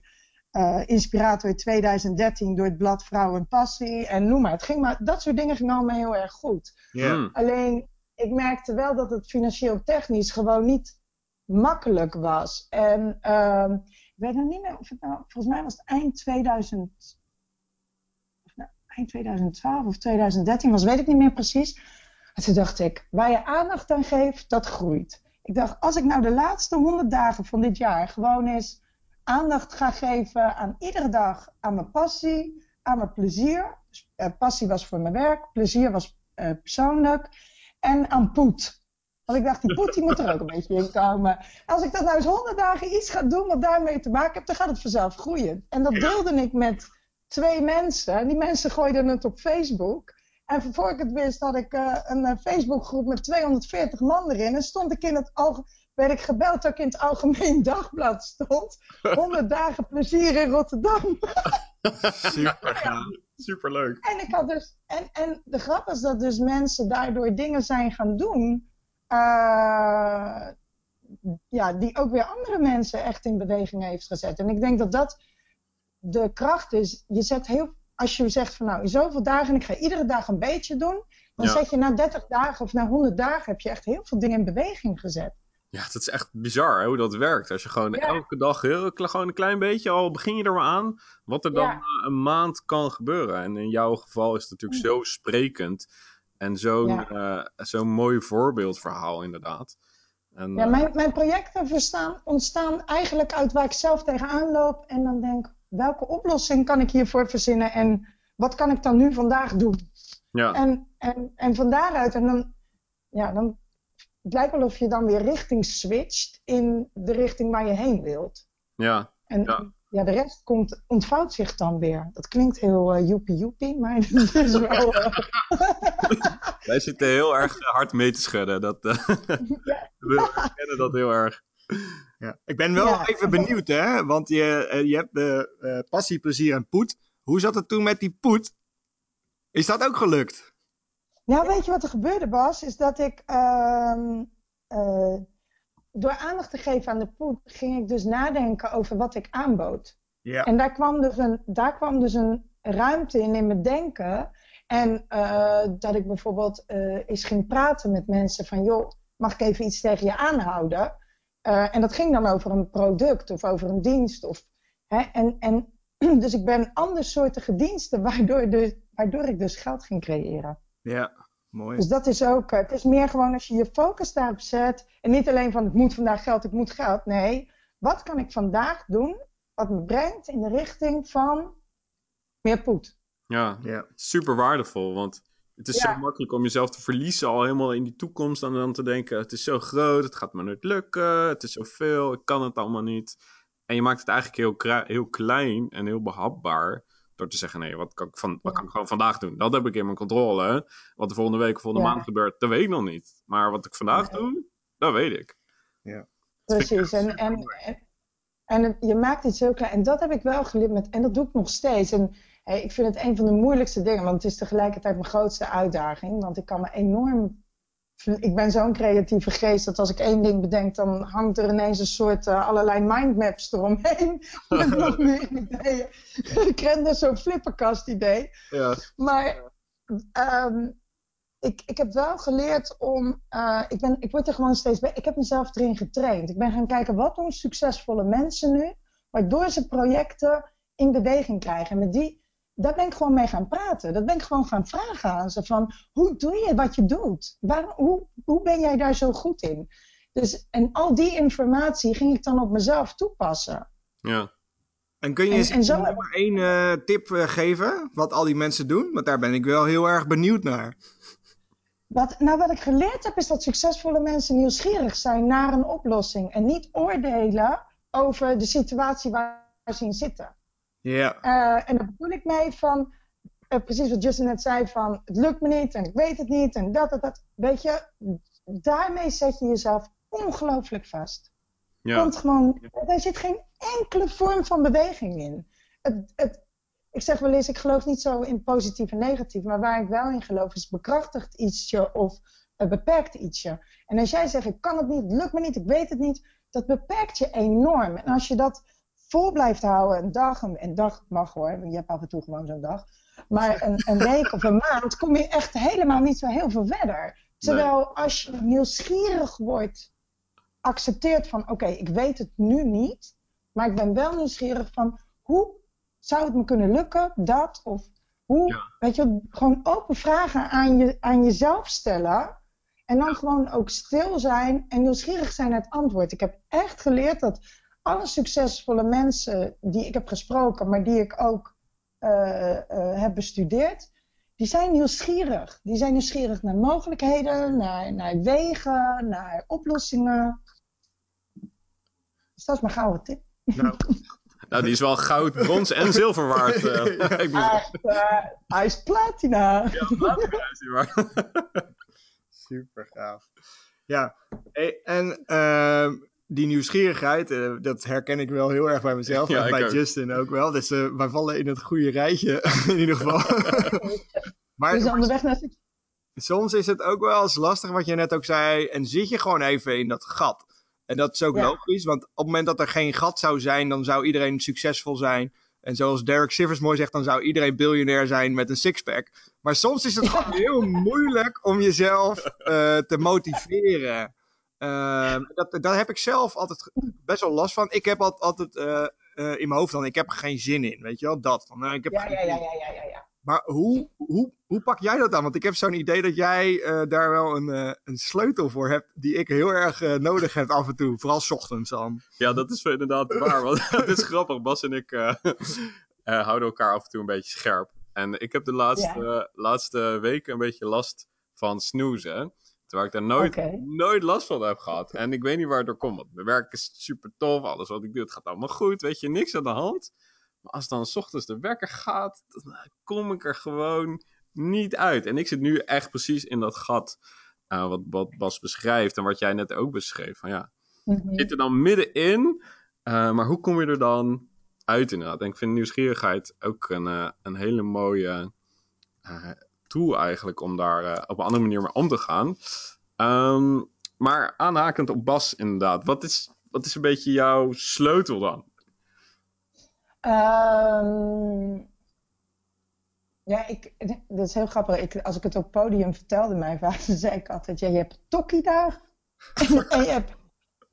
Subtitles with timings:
[0.52, 4.08] uh, Inspirator 2013 door het blad Vrouw en Passie.
[4.08, 4.52] En noem maar.
[4.52, 4.98] Het ging maar.
[5.04, 6.74] Dat soort dingen gingen allemaal heel erg goed.
[6.92, 7.34] Yeah.
[7.34, 11.00] Alleen, ik merkte wel dat het financieel technisch gewoon niet
[11.46, 12.68] makkelijk was.
[12.70, 16.16] En uh, ik weet nog niet meer of het nou, volgens mij was het eind
[16.16, 17.18] 2000,
[18.56, 21.80] nou, eind 2012 of 2013 was, weet ik niet meer precies.
[22.36, 25.24] En toen dacht ik, waar je aandacht aan geeft, dat groeit.
[25.44, 28.84] Ik dacht, als ik nou de laatste 100 dagen van dit jaar gewoon eens
[29.24, 33.78] aandacht ga geven aan iedere dag aan mijn passie, aan mijn plezier.
[33.90, 37.30] Dus, uh, passie was voor mijn werk, plezier was uh, persoonlijk.
[37.80, 38.84] En aan poet.
[39.26, 41.46] Want ik dacht, die poet die moet er ook een beetje in komen.
[41.66, 44.48] Als ik dat nou eens honderd dagen iets ga doen wat daarmee te maken heeft,
[44.48, 45.66] dan gaat het vanzelf groeien.
[45.70, 46.88] En dat deelde ik met
[47.28, 48.20] twee mensen.
[48.20, 50.14] En die mensen gooiden het op Facebook.
[50.46, 54.56] En voor ik het wist had ik uh, een uh, Facebookgroep met 240 man erin.
[54.56, 55.32] En stond ik in het
[55.94, 58.78] werd ik gebeld dat ik in het Algemeen Dagblad stond.
[59.02, 61.02] 100 dagen plezier in Rotterdam.
[62.12, 63.06] Super gaaf.
[63.36, 63.98] Super leuk.
[63.98, 67.92] En, ik had dus, en, en de grap is dat dus mensen daardoor dingen zijn
[67.92, 68.74] gaan doen
[69.08, 70.48] uh,
[71.50, 74.40] ja, die ook weer andere mensen echt in beweging heeft gezet.
[74.40, 75.18] En ik denk dat dat
[76.00, 77.04] de kracht is.
[77.08, 80.06] Je zet heel, als je zegt van nou, in zoveel dagen en ik ga iedere
[80.06, 81.04] dag een beetje doen,
[81.36, 84.20] dan zet je na 30 dagen of na 100 dagen heb je echt heel veel
[84.20, 85.34] dingen in beweging gezet.
[85.70, 87.52] Ja, dat is echt bizar hè, hoe dat werkt.
[87.52, 90.64] Als je gewoon elke dag heel, gewoon een klein beetje, al begin je er maar
[90.64, 91.82] aan, wat er dan ja.
[92.06, 93.44] een maand kan gebeuren.
[93.44, 95.88] En in jouw geval is het natuurlijk zo sprekend
[96.38, 97.40] en zo'n ja.
[97.40, 99.78] uh, zo'n mooi voorbeeldverhaal, inderdaad.
[100.34, 104.86] En, ja, mijn, mijn projecten ontstaan eigenlijk uit waar ik zelf tegenaan loop.
[104.86, 107.72] En dan denk welke oplossing kan ik hiervoor verzinnen?
[107.72, 109.92] En wat kan ik dan nu vandaag doen?
[110.32, 110.54] Ja.
[110.54, 112.54] En, en, en van daaruit, en dan,
[113.10, 113.58] ja, dan
[114.22, 118.02] het lijkt wel of je dan weer richting switcht in de richting waar je heen
[118.02, 118.48] wilt.
[118.76, 119.14] Ja.
[119.26, 122.10] En, ja ja, de rest komt, ontvouwt zich dan weer.
[122.14, 124.96] Dat klinkt heel uh, joepie joepie, maar het is wel...
[124.96, 125.18] Uh...
[126.66, 128.62] Wij zitten heel erg hard mee te schudden.
[128.62, 128.94] Dat, uh,
[129.64, 129.92] ja.
[129.98, 131.44] We kennen dat heel erg.
[132.26, 132.40] Ja.
[132.46, 133.08] Ik ben wel ja.
[133.08, 134.06] even benieuwd, hè?
[134.06, 135.18] Want je, je hebt
[135.60, 136.98] uh, passie, plezier en poet.
[137.24, 138.54] Hoe zat het toen met die poet?
[139.52, 140.54] Is dat ook gelukt?
[141.24, 142.64] Ja, weet je wat er gebeurde, Bas?
[142.64, 144.24] Is dat ik ehm,
[145.92, 149.98] door aandacht te geven aan de poep, ging ik dus nadenken over wat ik aanbood.
[150.22, 150.44] Ja.
[150.44, 154.32] En daar kwam, dus een, daar kwam dus een ruimte in in mijn denken.
[154.68, 156.64] En uh, dat ik bijvoorbeeld
[157.06, 160.98] eens ging praten met mensen van, joh, mag ik even iets tegen je aanhouden?
[161.48, 164.24] Uh, en dat ging dan over een product of over een dienst.
[164.24, 164.44] Of,
[164.88, 165.74] hè, en, en,
[166.24, 170.60] dus ik ben andersoortige diensten waardoor, de, waardoor ik dus geld ging creëren.
[170.82, 171.24] Ja.
[171.50, 171.78] Mooi.
[171.78, 174.88] Dus dat is ook, het is meer gewoon als je je focus daarop zet.
[175.02, 177.06] En niet alleen van ik moet vandaag geld, ik moet geld.
[177.06, 179.18] Nee, wat kan ik vandaag doen
[179.54, 181.54] wat me brengt in de richting van
[182.42, 182.98] meer poet.
[183.26, 183.86] Ja, ja.
[183.96, 184.94] super waardevol.
[184.94, 185.24] Want
[185.56, 188.44] het is zo makkelijk om jezelf te verliezen al helemaal in die toekomst.
[188.44, 191.52] En dan te denken, het is zo groot, het gaat me nooit lukken, het is
[191.52, 193.16] zoveel, ik kan het allemaal niet.
[193.66, 196.84] En je maakt het eigenlijk heel, heel klein en heel behapbaar.
[197.16, 199.38] Door te zeggen, nee, wat kan, ik van, wat kan ik gewoon vandaag doen?
[199.38, 200.72] Dat heb ik in mijn controle.
[200.96, 201.94] Wat er volgende week of volgende Ja.
[201.94, 203.22] maand gebeurt, dat weet ik nog niet.
[203.26, 204.22] Maar wat ik vandaag Nee.
[204.22, 204.44] doe,
[204.78, 205.38] dat weet ik.
[206.46, 206.92] Precies.
[206.92, 207.34] En, en,
[207.66, 207.88] en,
[208.46, 209.72] en het- je maakt iets heel klein.
[209.72, 211.92] En dat heb ik wel geleerd met, en dat doe ik nog steeds.
[211.92, 215.08] En hey, ik vind het een van de moeilijkste dingen, want het is tegelijkertijd mijn
[215.08, 216.24] grootste uitdaging.
[216.24, 217.44] Want ik kan me enorm.
[218.20, 221.80] Ik ben zo'n creatieve geest dat als ik één ding bedenk, dan hangt er ineens
[221.80, 224.24] een soort eh, allerlei mindmaps eromheen.
[224.50, 225.88] met nog meer ideeën.
[226.48, 228.30] ik ken dus zo'n flipperkast idee.
[228.50, 228.76] Ja.
[228.96, 229.52] Maar
[230.12, 230.70] ehm,
[231.40, 233.22] ik, ik heb wel geleerd om.
[233.30, 234.92] eh, ik, ben, ik word er gewoon steeds bij.
[234.94, 236.30] Ik heb mezelf erin getraind.
[236.30, 238.74] Ik ben gaan kijken wat doen succesvolle mensen nu,
[239.10, 241.72] waardoor ze projecten in beweging krijgen.
[241.72, 242.25] En met die,
[242.56, 243.94] daar ben ik gewoon mee gaan praten.
[243.94, 247.38] Dat ben ik gewoon gaan vragen aan ze: van hoe doe je wat je doet?
[247.40, 249.68] Waarom, hoe, hoe ben jij daar zo goed in?
[250.14, 253.70] Dus, en al die informatie ging ik dan op mezelf toepassen.
[253.96, 254.32] Ja.
[255.00, 258.24] En kun je En- eens en zo- maar één eh, tip eh, geven, wat al
[258.24, 258.90] die mensen doen?
[258.94, 260.76] Want daar ben ik wel heel erg benieuwd naar.
[261.88, 266.34] Wat, nou, wat ik geleerd heb, is dat succesvolle mensen nieuwsgierig zijn naar een oplossing.
[266.34, 270.36] En niet oordelen over de situatie waar ze in zitten.
[270.92, 271.22] Ja.
[271.22, 272.94] Eh, en daar bedoel ik mee van,
[273.48, 276.28] eh, precies wat Justin net zei, van het lukt me niet en ik weet het
[276.28, 277.24] niet en dat, dat, dat.
[277.36, 277.82] Weet je,
[278.44, 281.32] daarmee zet je jezelf ongelooflijk vast.
[281.82, 281.96] Ja.
[281.96, 283.42] Want gewoon, daar zit geen
[283.80, 285.48] enkele vorm van beweging in.
[285.82, 286.46] Het, het,
[286.92, 289.88] ik zeg wel eens, ik geloof niet zo in positief en negatief, maar waar ik
[289.88, 292.20] wel in geloof is bekrachtigt ietsje of
[292.56, 293.66] het beperkt ietsje.
[293.86, 296.00] En als jij zegt, ik kan het niet, het lukt me niet, ik weet het
[296.00, 297.98] niet, dat beperkt je enorm.
[297.98, 298.64] En als je dat
[299.08, 302.08] vol blijft houden, een dag, een, een dag mag hoor, want je hebt af en
[302.08, 302.86] toe gewoon zo'n dag,
[303.30, 306.66] maar een, een week of een maand kom je echt helemaal niet zo heel veel
[306.66, 307.24] verder.
[307.38, 309.94] Terwijl als je nieuwsgierig wordt,
[310.62, 313.16] accepteert van oké, ik weet het nu niet,
[313.52, 315.52] maar ik ben wel nieuwsgierig van hoe
[316.00, 317.84] zou het me kunnen lukken, dat of
[318.26, 318.60] hoe, Ja.
[318.80, 322.38] weet je, gewoon open vragen aan, je, aan jezelf stellen
[322.86, 326.12] en dan gewoon ook stil zijn en nieuwsgierig zijn naar het antwoord.
[326.12, 327.40] Ik heb echt geleerd dat
[327.86, 331.56] alle succesvolle mensen die ik heb gesproken, maar die ik ook
[331.98, 333.92] eh, eh, heb bestudeerd,
[334.36, 335.60] die zijn nieuwsgierig.
[335.64, 340.42] Die zijn nieuwsgierig naar mogelijkheden, naar, naar wegen, naar oplossingen.
[342.34, 343.22] Dus dat is mijn gouden tip.
[343.44, 343.76] Nou,
[344.50, 346.66] Nou, die is wel goud, brons en zilver waard.
[346.66, 347.20] eh.
[347.26, 347.52] ik moet zeggen.
[347.52, 349.64] Echt, eh, hij is platina.
[349.64, 349.88] Ja,
[350.72, 350.94] maar.
[352.30, 353.28] super gaaf.
[353.86, 354.16] Ja,
[354.52, 355.94] hey, en ehm,
[356.28, 359.30] die nieuwsgierigheid, eh, dat herken ik wel heel erg bij mezelf.
[359.36, 359.72] Ja, en bij ook.
[359.72, 360.52] Justin ook wel.
[360.52, 362.42] Dus eh, wij vallen in het goede rijtje,
[362.72, 363.20] in ieder geval.
[364.56, 365.58] maar Dus onderweg naar succes.
[366.16, 368.66] soms is het ook wel eens lastig wat je net ook zei.
[368.66, 370.46] En zit je gewoon even in dat gat.
[370.86, 371.42] En dat is ook Ja.
[371.44, 374.96] logisch, want op het moment dat er geen gat zou zijn, dan zou iedereen succesvol
[374.96, 375.34] zijn.
[375.62, 379.08] En zoals Derek Sivers mooi zegt, dan zou iedereen biljonair zijn met een sixpack.
[379.42, 384.16] Maar soms is het gewoon heel moeilijk om jezelf eh, te motiveren.
[384.58, 386.72] Ehm, dat, daar heb ik zelf altijd
[387.06, 387.68] best wel last van.
[387.72, 388.84] Ik heb altijd, eh,
[389.14, 391.46] eh, in mijn hoofd dan, ik heb er geen zin in, weet je wel, dat.
[391.48, 393.06] Van, nou, ik heb Ja, ja, ja, ja, ja, ja, ja.
[393.26, 395.24] Maar hoe, hoe, hoe pak jij dat aan?
[395.24, 398.70] Want ik heb zo'n idee dat jij eh, daar wel een, eh, een sleutel voor
[398.70, 401.00] hebt, die ik heel erg eh, nodig heb af en toe.
[401.00, 402.02] Vooral 's ochtends dan.
[402.18, 403.44] Ja, dat is inderdaad waar.
[403.44, 404.42] Want het is grappig.
[404.42, 405.14] Bas en ik eh,
[406.04, 407.70] eh, houden elkaar af en toe een beetje scherp.
[407.94, 412.34] En ik heb de laatste, laatste weken een beetje last van snoezen.
[412.66, 414.94] Terwijl ik daar nooit, nooit last van heb gehad.
[414.94, 415.96] En ik weet niet waar het door komt.
[415.96, 417.44] Want mijn werk is super tof.
[417.44, 418.82] Alles wat ik doe, het gaat allemaal goed.
[418.82, 419.92] Weet je, niks aan de hand.
[420.42, 425.06] Maar als dan 's ochtends de wekker gaat, dan kom ik er gewoon niet uit.
[425.06, 426.98] En ik zit nu echt precies in dat gat.
[427.48, 430.18] eh, wat, wat Bas beschrijft en wat jij net ook beschreef.
[430.20, 430.52] Van ja,
[430.86, 431.16] Mhm.
[431.16, 432.44] zit er dan middenin.
[432.84, 434.28] eh maar hoe kom je er dan
[434.66, 435.22] uit inderdaad?
[435.22, 438.32] En ik vind nieuwsgierigheid ook een, eh, een hele mooie
[439.68, 442.38] tool eigenlijk om daar eh, op een andere manier mee om te gaan.
[442.96, 443.62] Ehm,
[443.98, 445.86] maar aanhakend op Bas inderdaad.
[445.86, 448.46] Wat is, wat is een beetje jouw sleutel dan?
[450.00, 451.58] Ehm,
[453.24, 453.74] ja, ik,
[454.08, 454.78] dat is heel grappig.
[454.78, 457.78] Ik, als ik het op het podium vertelde, mijn vader zei ik altijd: ja, je
[457.78, 458.82] hebt tokkiedagen
[459.34, 460.16] en, en je hebt,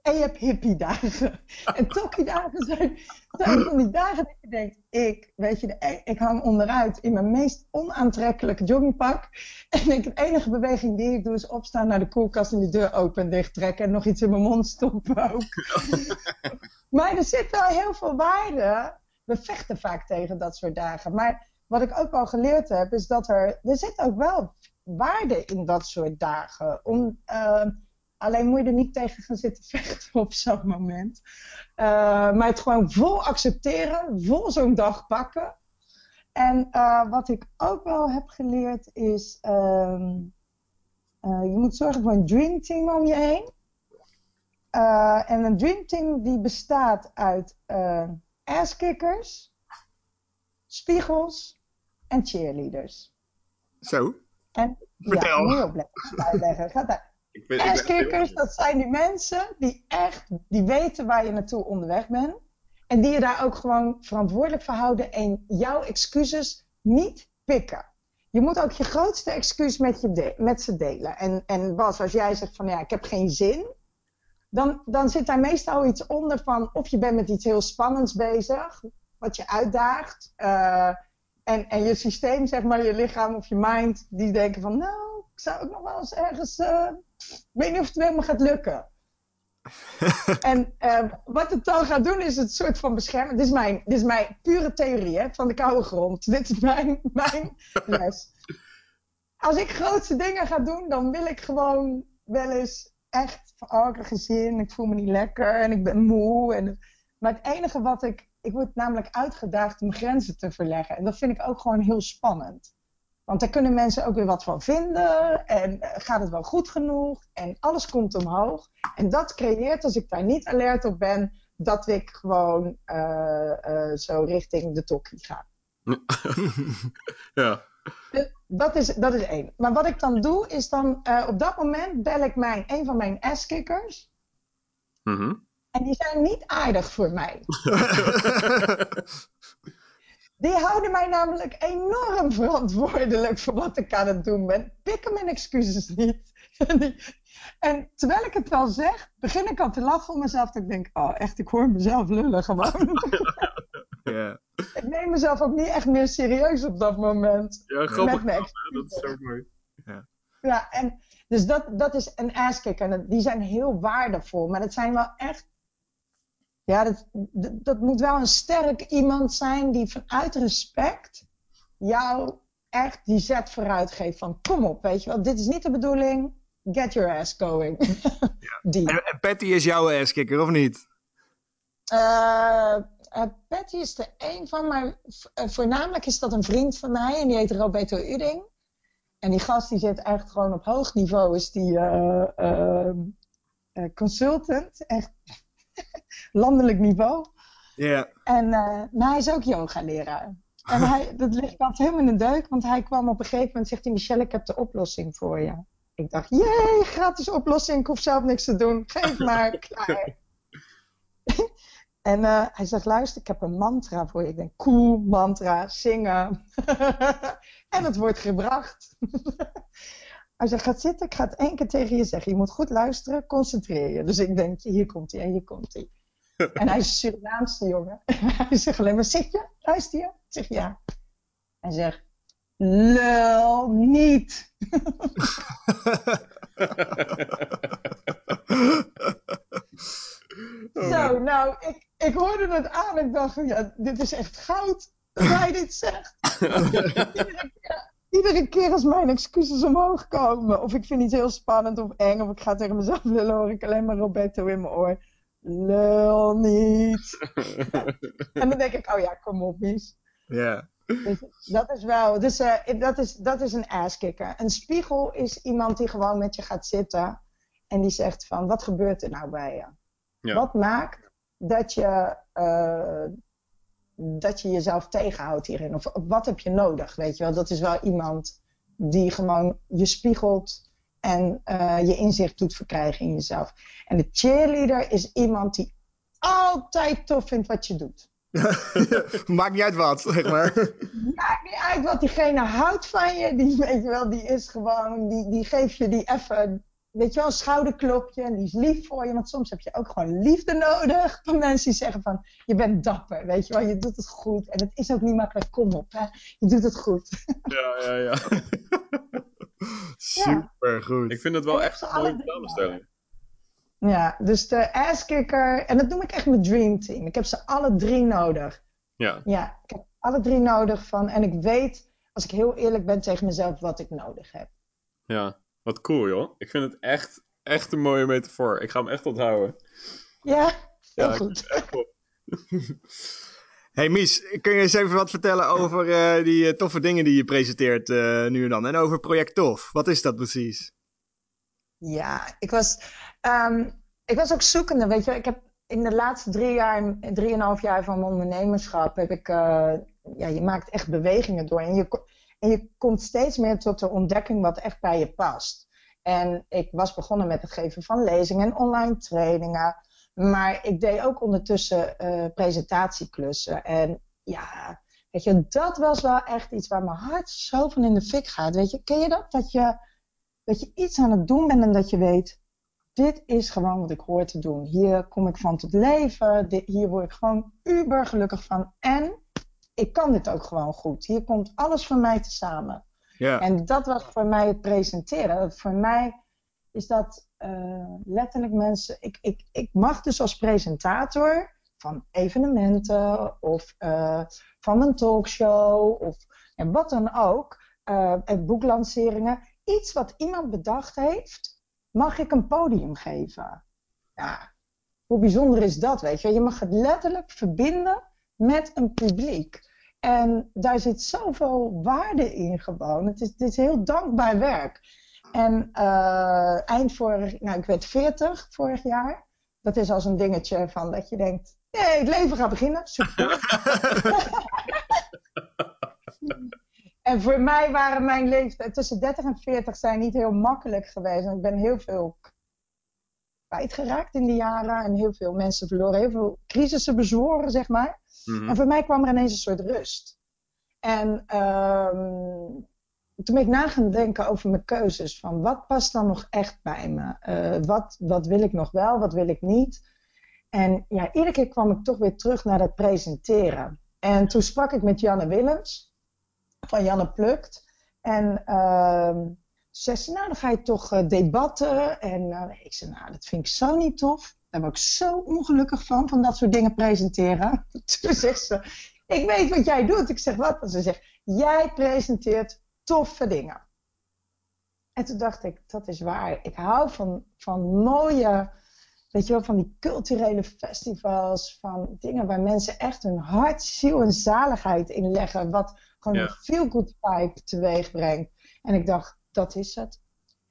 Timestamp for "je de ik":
5.61-6.19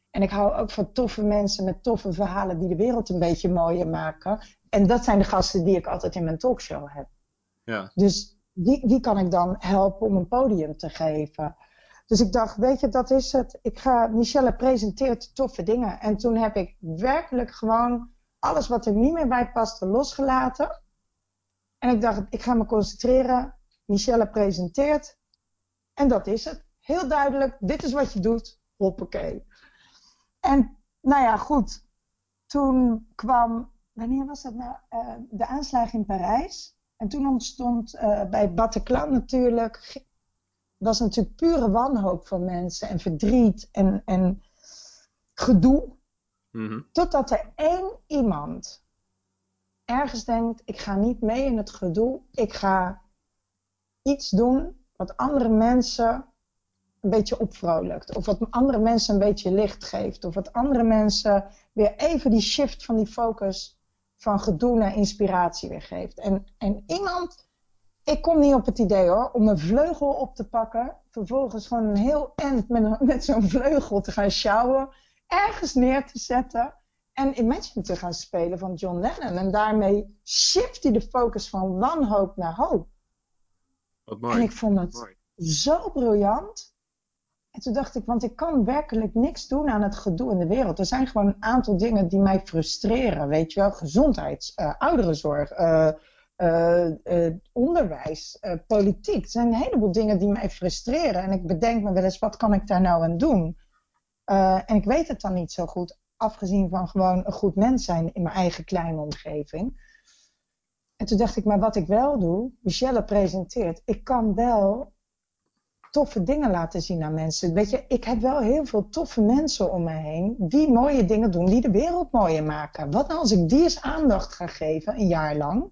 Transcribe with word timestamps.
En 0.09 0.21
ik 0.21 0.29
hou 0.29 0.53
ook 0.53 0.71
van 0.71 0.91
toffe 0.91 1.23
mensen 1.23 1.65
met 1.65 1.83
toffe 1.83 2.13
verhalen 2.13 2.59
die 2.59 2.69
de 2.69 2.75
wereld 2.75 3.09
een 3.09 3.19
beetje 3.19 3.49
mooier 3.49 3.87
maken. 3.87 4.39
En 4.69 4.87
dat 4.87 5.03
zijn 5.03 5.17
de 5.17 5.23
gasten 5.23 5.63
die 5.63 5.75
ik 5.75 5.87
altijd 5.87 6.15
in 6.15 6.23
mijn 6.23 6.37
talkshow 6.37 6.87
heb. 6.89 7.07
Ja. 7.63 7.91
Dus 7.93 8.39
wie, 8.51 8.99
kan 8.99 9.17
ik 9.17 9.31
dan 9.31 9.55
helpen 9.59 10.07
om 10.07 10.15
een 10.15 10.27
podium 10.27 10.77
te 10.77 10.89
geven? 10.89 11.55
Dus 12.05 12.19
ik 12.19 12.31
dacht, 12.31 12.57
weet 12.57 12.79
je, 12.79 12.89
dat 12.89 13.11
is 13.11 13.31
het. 13.31 13.59
Ik 13.61 13.79
ga, 13.79 14.07
Michelle 14.07 14.55
presenteert 14.55 15.35
toffe 15.35 15.63
dingen. 15.63 15.99
En 15.99 16.17
toen 16.17 16.35
heb 16.35 16.55
ik 16.55 16.75
werkelijk 16.79 17.51
gewoon 17.51 18.09
alles 18.39 18.67
wat 18.67 18.85
er 18.85 18.93
niet 18.93 19.13
meer 19.13 19.27
bij 19.27 19.51
paste 19.51 19.85
losgelaten. 19.85 20.81
En 21.77 21.89
ik 21.89 22.01
dacht, 22.01 22.21
ik 22.29 22.41
ga 22.41 22.53
me 22.53 22.65
concentreren. 22.65 23.55
Michelle 23.85 24.29
presenteert. 24.29 25.17
En 25.93 26.07
dat 26.07 26.27
is 26.27 26.45
het. 26.45 26.65
Heel 26.79 27.07
duidelijk, 27.07 27.57
dit 27.59 27.83
is 27.83 27.91
wat 27.91 28.13
je 28.13 28.19
doet. 28.19 28.60
Hoppakee. 28.81 29.45
En 30.39 30.77
nou 31.01 31.23
ja, 31.23 31.37
goed. 31.37 31.85
Toen 32.45 33.07
kwam, 33.15 33.71
wanneer 33.91 34.25
was 34.25 34.41
dat 34.41 34.53
nou? 34.53 34.75
Eh, 34.89 35.15
de 35.29 35.45
aanslag 35.45 35.93
in 35.93 36.05
Parijs. 36.05 36.77
En 36.97 37.07
toen 37.07 37.27
ontstond 37.27 37.93
eh, 37.93 38.29
bij 38.29 38.53
Bataclan 38.53 39.11
natuurlijk, 39.11 40.05
was 40.77 40.99
natuurlijk 40.99 41.35
pure 41.35 41.71
wanhoop 41.71 42.27
van 42.27 42.45
mensen 42.45 42.89
en 42.89 42.99
verdriet 42.99 43.69
en, 43.71 44.01
en 44.05 44.43
gedoe. 45.33 45.95
Mhm. 46.51 46.81
Totdat 46.91 47.31
er 47.31 47.51
één 47.55 47.99
iemand 48.07 48.83
ergens 49.85 50.25
denkt, 50.25 50.61
ik 50.65 50.79
ga 50.79 50.95
niet 50.95 51.21
mee 51.21 51.45
in 51.45 51.57
het 51.57 51.69
gedoe. 51.69 52.21
Ik 52.31 52.53
ga 52.53 53.01
iets 54.01 54.29
doen 54.29 54.85
wat 54.95 55.17
andere 55.17 55.49
mensen 55.49 56.30
een 57.01 57.09
beetje 57.09 57.39
opvrolijkt. 57.39 58.15
Of 58.15 58.25
wat 58.25 58.37
andere 58.49 58.79
mensen 58.79 59.13
een 59.13 59.19
beetje 59.19 59.51
licht 59.51 59.83
geeft. 59.85 60.23
Of 60.25 60.33
wat 60.33 60.53
andere 60.53 60.83
mensen 60.83 61.47
weer 61.73 61.95
even 61.95 62.31
die 62.31 62.41
shift 62.41 62.85
van 62.85 62.95
die 62.95 63.07
focus 63.07 63.79
van 64.17 64.39
gedoe 64.39 64.77
naar 64.77 64.95
inspiratie 64.95 65.69
weer 65.69 65.81
geeft. 65.81 66.19
En, 66.19 66.45
en 66.57 66.83
iemand, 66.87 67.49
ik 68.03 68.21
kom 68.21 68.39
niet 68.39 68.53
op 68.53 68.65
het 68.65 68.79
idee 68.79 69.07
hoor, 69.09 69.31
om 69.31 69.47
een 69.47 69.59
vleugel 69.59 70.07
op 70.13 70.35
te 70.35 70.47
pakken. 70.49 70.97
Vervolgens 71.09 71.67
gewoon 71.67 71.83
een 71.83 71.97
heel 71.97 72.31
end 72.35 72.69
met, 72.69 72.83
een- 72.83 72.97
met 72.99 73.25
zo'n 73.25 73.49
vleugel 73.49 74.01
te 74.01 74.11
gaan 74.11 74.31
sjouwen. 74.31 74.89
Ergens 75.27 75.73
neer 75.73 76.05
te 76.05 76.19
zetten. 76.19 76.75
En 77.13 77.39
Imagine 77.39 77.83
te 77.85 77.95
gaan 77.95 78.13
spelen 78.13 78.59
van 78.59 78.73
John 78.73 78.99
Lennon. 78.99 79.37
En 79.37 79.51
daarmee 79.51 80.19
shift 80.23 80.83
hij 80.83 80.91
de 80.91 81.01
focus 81.01 81.49
van 81.49 81.77
wanhoop 81.77 82.35
naar 82.35 82.55
hoop. 82.55 82.87
Wat 84.03 84.15
En 84.21 84.27
mooi. 84.27 84.43
ik 84.43 84.51
vond 84.51 84.79
het 84.79 84.93
Mooi. 84.93 85.15
zo 85.35 85.89
briljant. 85.89 86.70
En 87.51 87.61
toen 87.61 87.73
dacht 87.73 87.95
ik, 87.95 88.05
want 88.05 88.23
ik 88.23 88.35
kan 88.35 88.65
werkelijk 88.65 89.13
niks 89.13 89.47
doen 89.47 89.69
aan 89.69 89.81
het 89.81 89.95
gedoe 89.95 90.31
in 90.31 90.39
de 90.39 90.47
wereld. 90.47 90.79
Er 90.79 90.85
zijn 90.85 91.07
gewoon 91.07 91.27
een 91.27 91.43
aantal 91.43 91.77
dingen 91.77 92.07
die 92.07 92.19
mij 92.19 92.41
frustreren. 92.43 93.27
Weet 93.27 93.53
je 93.53 93.59
wel, 93.59 93.71
gezondheids, 93.71 94.53
eh, 94.53 94.73
ouderenzorg, 94.77 95.51
eh, 95.51 95.91
eh, 96.35 97.33
onderwijs, 97.51 98.39
politiek. 98.67 99.23
Er 99.23 99.29
zijn 99.29 99.47
een 99.47 99.61
heleboel 99.61 99.91
dingen 99.91 100.19
die 100.19 100.27
mij 100.27 100.49
frustreren. 100.49 101.23
En 101.23 101.31
ik 101.31 101.47
bedenk 101.47 101.83
me 101.83 101.91
wel 101.91 102.03
eens, 102.03 102.19
wat 102.19 102.37
kan 102.37 102.53
ik 102.53 102.67
daar 102.67 102.81
nou 102.81 103.03
aan 103.03 103.17
doen? 103.17 103.57
En 104.65 104.75
ik 104.75 104.85
weet 104.85 105.07
het 105.07 105.21
dan 105.21 105.33
niet 105.33 105.51
zo 105.51 105.65
goed, 105.65 105.99
afgezien 106.17 106.69
van 106.69 106.87
gewoon 106.87 107.25
een 107.25 107.31
goed 107.31 107.55
mens 107.55 107.85
zijn 107.85 108.13
in 108.13 108.21
mijn 108.21 108.35
eigen 108.35 108.63
kleine 108.63 109.01
omgeving. 109.01 109.89
En 110.95 111.05
toen 111.05 111.17
dacht 111.17 111.35
ik, 111.35 111.45
maar 111.45 111.59
wat 111.59 111.75
ik 111.75 111.87
wel 111.87 112.19
doe, 112.19 112.51
Michelle 112.61 113.03
presenteert, 113.03 113.81
ik 113.85 114.03
kan 114.03 114.35
wel 114.35 114.93
toffe 115.91 116.23
dingen 116.23 116.51
laten 116.51 116.81
zien 116.81 117.03
aan 117.03 117.13
mensen. 117.13 117.53
Weet 117.53 117.69
je, 117.69 117.85
ik 117.87 118.03
heb 118.03 118.19
wel 118.19 118.39
heel 118.39 118.65
veel 118.65 118.89
toffe 118.89 119.21
mensen 119.21 119.71
om 119.71 119.83
me 119.83 119.93
heen 119.93 120.35
die 120.37 120.71
mooie 120.71 121.05
dingen 121.05 121.31
doen, 121.31 121.45
die 121.45 121.61
de 121.61 121.71
wereld 121.71 122.11
mooier 122.11 122.43
maken. 122.43 122.91
Wat 122.91 123.07
nou 123.07 123.19
als 123.19 123.31
ik 123.31 123.49
die 123.49 123.61
eens 123.61 123.81
aandacht 123.81 124.33
ga 124.33 124.47
geven, 124.47 124.93
een 124.93 125.07
jaar 125.07 125.35
lang, 125.35 125.71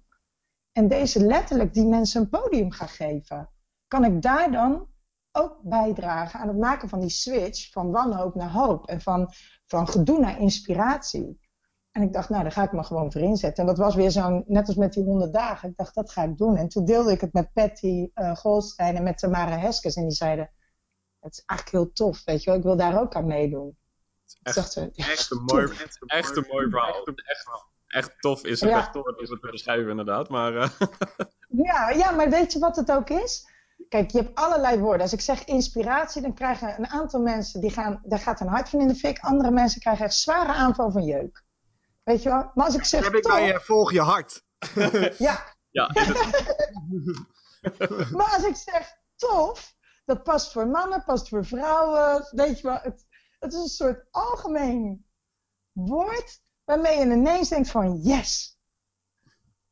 en 0.72 0.88
deze 0.88 1.26
letterlijk 1.26 1.74
die 1.74 1.86
mensen 1.86 2.20
een 2.20 2.28
podium 2.28 2.70
ga 2.70 2.86
geven? 2.86 3.50
Kan 3.86 4.04
ik 4.04 4.22
daar 4.22 4.52
dan 4.52 4.88
ook 5.32 5.60
bijdragen 5.62 6.40
aan 6.40 6.48
het 6.48 6.58
maken 6.58 6.88
van 6.88 7.00
die 7.00 7.10
switch 7.10 7.70
van 7.70 7.90
wanhoop 7.90 8.34
naar 8.34 8.50
hoop. 8.50 8.86
En 8.86 9.00
van, 9.00 9.28
van 9.66 9.88
gedoe 9.88 10.18
naar 10.18 10.40
inspiratie. 10.40 11.39
En 11.92 12.02
ik 12.02 12.12
dacht, 12.12 12.28
nou, 12.28 12.42
daar 12.42 12.52
ga 12.52 12.62
ik 12.62 12.72
me 12.72 12.84
gewoon 12.84 13.12
voor 13.12 13.20
inzetten. 13.20 13.62
En 13.62 13.68
dat 13.68 13.78
was 13.78 13.94
weer 13.94 14.10
zo'n, 14.10 14.44
net 14.46 14.66
als 14.66 14.76
met 14.76 14.92
die 14.92 15.04
100 15.04 15.32
dagen. 15.32 15.68
Ik 15.68 15.76
dacht, 15.76 15.94
dat 15.94 16.12
ga 16.12 16.22
ik 16.22 16.36
doen. 16.36 16.56
En 16.56 16.68
toen 16.68 16.84
deelde 16.84 17.12
ik 17.12 17.20
het 17.20 17.32
met 17.32 17.52
Patty 17.52 18.10
uh, 18.14 18.36
Goldstein 18.36 18.96
en 18.96 19.02
met 19.02 19.18
Tamara 19.18 19.58
Heskes. 19.58 19.94
En 19.94 20.02
die 20.02 20.16
zeiden, 20.16 20.50
het 21.20 21.32
is 21.32 21.42
eigenlijk 21.46 21.84
heel 21.84 21.92
tof, 21.92 22.24
weet 22.24 22.42
je 22.42 22.50
wel. 22.50 22.58
Ik 22.58 22.64
wil 22.64 22.76
daar 22.76 23.00
ook 23.00 23.14
aan 23.14 23.26
meedoen. 23.26 23.78
Echt, 24.42 24.56
echt, 24.94 25.30
een 25.30 25.42
mooi, 25.44 25.72
echt, 26.06 26.36
een 26.36 26.46
mooi 26.48 26.70
verhaal. 26.70 27.04
Echt, 27.04 27.48
echt 27.86 28.20
tof 28.20 28.44
is 28.44 28.60
het 28.60 28.70
ja. 28.70 28.78
echt 28.78 28.94
woord 28.94 29.18
om 29.18 29.30
het 29.30 29.40
te 29.42 29.50
beschrijven 29.50 29.90
inderdaad. 29.90 30.28
Maar, 30.28 30.54
uh... 30.54 30.68
ja, 31.66 31.90
ja, 31.90 32.10
maar 32.10 32.30
weet 32.30 32.52
je 32.52 32.58
wat 32.58 32.76
het 32.76 32.92
ook 32.92 33.10
is? 33.10 33.48
Kijk, 33.88 34.10
je 34.10 34.18
hebt 34.18 34.34
allerlei 34.34 34.78
woorden. 34.78 35.00
Als 35.00 35.12
ik 35.12 35.20
zeg 35.20 35.44
inspiratie, 35.44 36.22
dan 36.22 36.34
krijgen 36.34 36.78
een 36.78 36.88
aantal 36.88 37.20
mensen, 37.20 37.60
die 37.60 37.70
gaan, 37.70 38.00
daar 38.04 38.18
gaat 38.18 38.40
een 38.40 38.48
hart 38.48 38.68
van 38.68 38.80
in 38.80 38.88
de 38.88 38.94
fik. 38.94 39.18
Andere 39.18 39.50
mensen 39.50 39.80
krijgen 39.80 40.04
echt 40.04 40.14
zware 40.14 40.52
aanval 40.52 40.90
van 40.90 41.04
jeuk. 41.04 41.44
Weet 42.02 42.22
je 42.22 42.28
wel? 42.28 42.50
Maar 42.54 42.66
als 42.66 42.74
ik 42.74 42.84
zeg. 42.84 43.04
heb 43.04 43.14
ik 43.14 43.22
bij 43.22 43.46
je 43.46 43.60
volg 43.60 43.92
je 43.92 44.00
hart. 44.00 44.44
ja. 45.18 45.44
ja. 45.70 45.90
maar 48.16 48.32
als 48.34 48.44
ik 48.44 48.56
zeg 48.56 48.96
tof, 49.16 49.74
dat 50.04 50.22
past 50.22 50.52
voor 50.52 50.66
mannen, 50.66 51.04
past 51.04 51.28
voor 51.28 51.44
vrouwen. 51.44 52.28
Weet 52.30 52.60
je 52.60 52.66
wel, 52.66 52.78
het, 52.82 53.06
het 53.38 53.52
is 53.52 53.58
een 53.58 53.68
soort 53.68 54.06
algemeen 54.10 55.06
woord 55.72 56.40
waarmee 56.64 56.98
je 56.98 57.04
ineens 57.04 57.48
denkt 57.48 57.70
van 57.70 58.00
yes. 58.02 58.58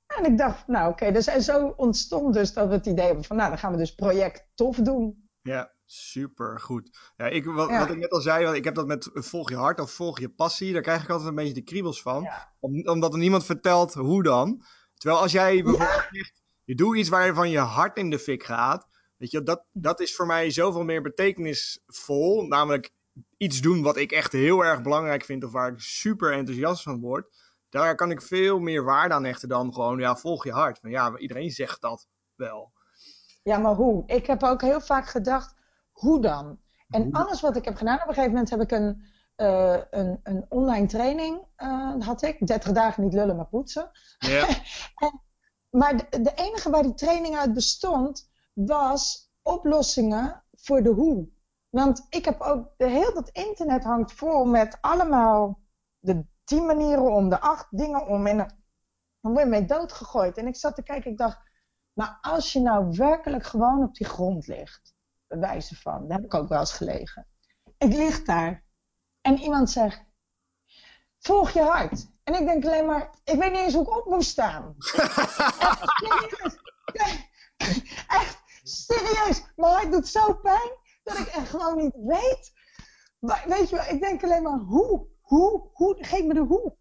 En 0.06 0.24
ik 0.24 0.38
dacht, 0.38 0.66
nou 0.66 0.90
oké, 0.90 1.12
dus 1.12 1.26
en 1.26 1.42
zo 1.42 1.74
ontstond 1.76 2.34
dus 2.34 2.52
dat 2.52 2.68
we 2.68 2.74
het 2.74 2.86
idee 2.86 3.06
hebben 3.06 3.24
van, 3.24 3.36
nou 3.36 3.48
dan 3.48 3.58
gaan 3.58 3.72
we 3.72 3.78
dus 3.78 3.94
project 3.94 4.50
tof 4.54 4.76
doen. 4.76 5.28
Ja, 5.42 5.72
super 5.90 6.60
goed. 6.60 7.12
Ja, 7.16 7.26
ik, 7.26 7.44
wat, 7.44 7.70
wat, 7.70 7.90
ik 7.90 7.96
net 7.96 8.10
al 8.10 8.20
zei, 8.20 8.56
ik 8.56 8.64
heb 8.64 8.74
dat 8.74 8.86
met 8.86 9.10
volg 9.12 9.48
je 9.50 9.56
hart 9.56 9.80
of 9.80 9.90
volg 9.90 10.18
je 10.18 10.28
passie, 10.28 10.72
daar 10.72 10.82
krijg 10.82 11.02
ik 11.02 11.10
altijd 11.10 11.28
een 11.28 11.34
beetje 11.34 11.54
de 11.54 11.62
kriebels 11.62 12.02
van. 12.02 12.28
omdat 12.84 13.12
er 13.12 13.18
niemand 13.18 13.44
vertelt 13.44 13.94
hoe 13.94 14.22
dan. 14.22 14.62
Terwijl 14.94 15.22
als 15.22 15.32
jij 15.32 15.62
bijvoorbeeld 15.62 16.08
zegt, 16.10 16.42
je 16.64 16.74
doet 16.74 16.96
iets 16.96 17.08
waarvan 17.08 17.50
je 17.50 17.58
hart 17.58 17.96
in 17.96 18.10
de 18.10 18.18
fik 18.18 18.44
gaat, 18.44 18.88
weet 19.16 19.30
je, 19.30 19.42
dat, 19.42 19.64
dat 19.72 20.00
is 20.00 20.14
voor 20.14 20.26
mij 20.26 20.50
zoveel 20.50 20.84
meer 20.84 21.02
betekenisvol. 21.02 22.46
Namelijk 22.46 22.90
iets 23.36 23.60
doen 23.60 23.82
wat 23.82 23.96
ik 23.96 24.12
echt 24.12 24.32
heel 24.32 24.64
erg 24.64 24.82
belangrijk 24.82 25.24
vind 25.24 25.44
of 25.44 25.52
waar 25.52 25.72
ik 25.72 25.80
super 25.80 26.32
enthousiast 26.32 26.82
van 26.82 27.00
word. 27.00 27.36
Daar 27.68 27.94
kan 27.94 28.10
ik 28.10 28.22
veel 28.22 28.58
meer 28.58 28.84
waarde 28.84 29.14
aan 29.14 29.24
hechten 29.24 29.48
dan 29.48 29.72
gewoon, 29.74 29.98
ja, 29.98 30.16
volg 30.16 30.44
je 30.44 30.52
hart. 30.52 30.78
Van 30.78 30.90
ja, 30.90 31.18
iedereen 31.18 31.50
zegt 31.50 31.80
dat 31.80 32.08
wel. 32.34 32.72
Ja, 33.42 33.58
maar 33.58 33.74
hoe? 33.74 34.02
Ik 34.06 34.26
heb 34.26 34.42
ook 34.42 34.60
heel 34.60 34.80
vaak 34.80 35.06
gedacht, 35.06 35.54
hoe 35.98 36.20
dan? 36.20 36.58
En 36.88 37.12
alles 37.12 37.40
wat 37.40 37.56
ik 37.56 37.64
heb 37.64 37.76
gedaan, 37.76 37.94
op 37.94 38.08
een 38.08 38.14
gegeven 38.14 38.30
moment 38.30 38.50
heb 38.50 38.60
ik 38.60 38.70
een, 38.70 39.02
uh, 39.36 39.82
een, 39.90 40.20
een 40.22 40.46
online 40.48 40.86
training, 40.86 41.46
uh, 41.56 41.94
had 41.98 42.22
ik. 42.22 42.46
30 42.46 42.72
dagen 42.72 43.02
niet 43.02 43.12
lullen, 43.12 43.36
maar 43.36 43.48
poetsen. 43.48 43.90
Ja. 44.18 44.46
en, 45.04 45.20
maar 45.70 45.96
de, 45.96 46.22
de, 46.22 46.32
enige 46.34 46.70
waar 46.70 46.82
die 46.82 46.94
training 46.94 47.36
uit 47.36 47.52
bestond, 47.52 48.30
was 48.52 49.32
oplossingen 49.42 50.44
voor 50.52 50.82
de 50.82 50.90
hoe. 50.90 51.28
Want 51.68 52.06
ik 52.08 52.24
heb 52.24 52.40
ook, 52.40 52.68
de, 52.76 52.88
heel 52.88 53.14
dat 53.14 53.28
internet 53.28 53.84
hangt 53.84 54.12
vol 54.12 54.44
met 54.44 54.78
allemaal 54.80 55.60
de 55.98 56.26
tien 56.44 56.66
manieren 56.66 57.12
om, 57.12 57.28
de 57.28 57.40
acht 57.40 57.66
dingen 57.70 58.06
om. 58.06 58.26
En 58.26 58.36
dan 58.36 59.32
word 59.32 59.44
je 59.44 59.50
mee 59.50 59.64
doodgegooid. 59.64 60.36
En 60.36 60.46
ik 60.46 60.56
zat 60.56 60.74
te 60.74 60.82
kijken, 60.82 61.10
ik 61.10 61.18
dacht, 61.18 61.40
maar 61.92 62.18
als 62.20 62.52
je 62.52 62.60
nou 62.60 62.96
werkelijk 62.96 63.44
gewoon 63.44 63.82
op 63.82 63.94
die 63.94 64.06
grond 64.06 64.46
ligt, 64.46 64.96
wijze 65.28 65.76
van, 65.76 66.08
daar 66.08 66.16
heb 66.16 66.26
ik 66.26 66.34
ook 66.34 66.48
wel 66.48 66.60
eens 66.60 66.72
gelegen. 66.72 67.26
Ik 67.78 67.92
lig 67.92 68.22
daar 68.22 68.64
en 69.20 69.38
iemand 69.38 69.70
zegt, 69.70 70.04
volg 71.18 71.50
je 71.50 71.62
hart. 71.62 72.06
En 72.24 72.34
ik 72.34 72.46
denk 72.46 72.64
alleen 72.64 72.86
maar, 72.86 73.10
ik 73.24 73.38
weet 73.38 73.52
niet 73.52 73.60
eens 73.60 73.74
hoe 73.74 73.82
ik 73.82 73.96
op 73.96 74.06
moet 74.06 74.24
staan. 74.24 74.76
echt, 76.92 77.26
echt, 78.20 78.42
serieus, 78.62 79.42
mijn 79.56 79.72
hart 79.72 79.92
doet 79.92 80.08
zo 80.08 80.34
pijn 80.34 80.72
dat 81.02 81.18
ik 81.18 81.26
echt 81.26 81.50
gewoon 81.50 81.76
niet 81.76 81.94
weet. 81.94 82.52
weet 83.46 83.70
je 83.70 83.86
ik 83.88 84.00
denk 84.00 84.24
alleen 84.24 84.42
maar, 84.42 84.58
hoe, 84.58 85.06
hoe, 85.20 85.68
hoe, 85.72 85.96
geef 86.04 86.24
me 86.24 86.34
de 86.34 86.40
hoe. 86.40 86.76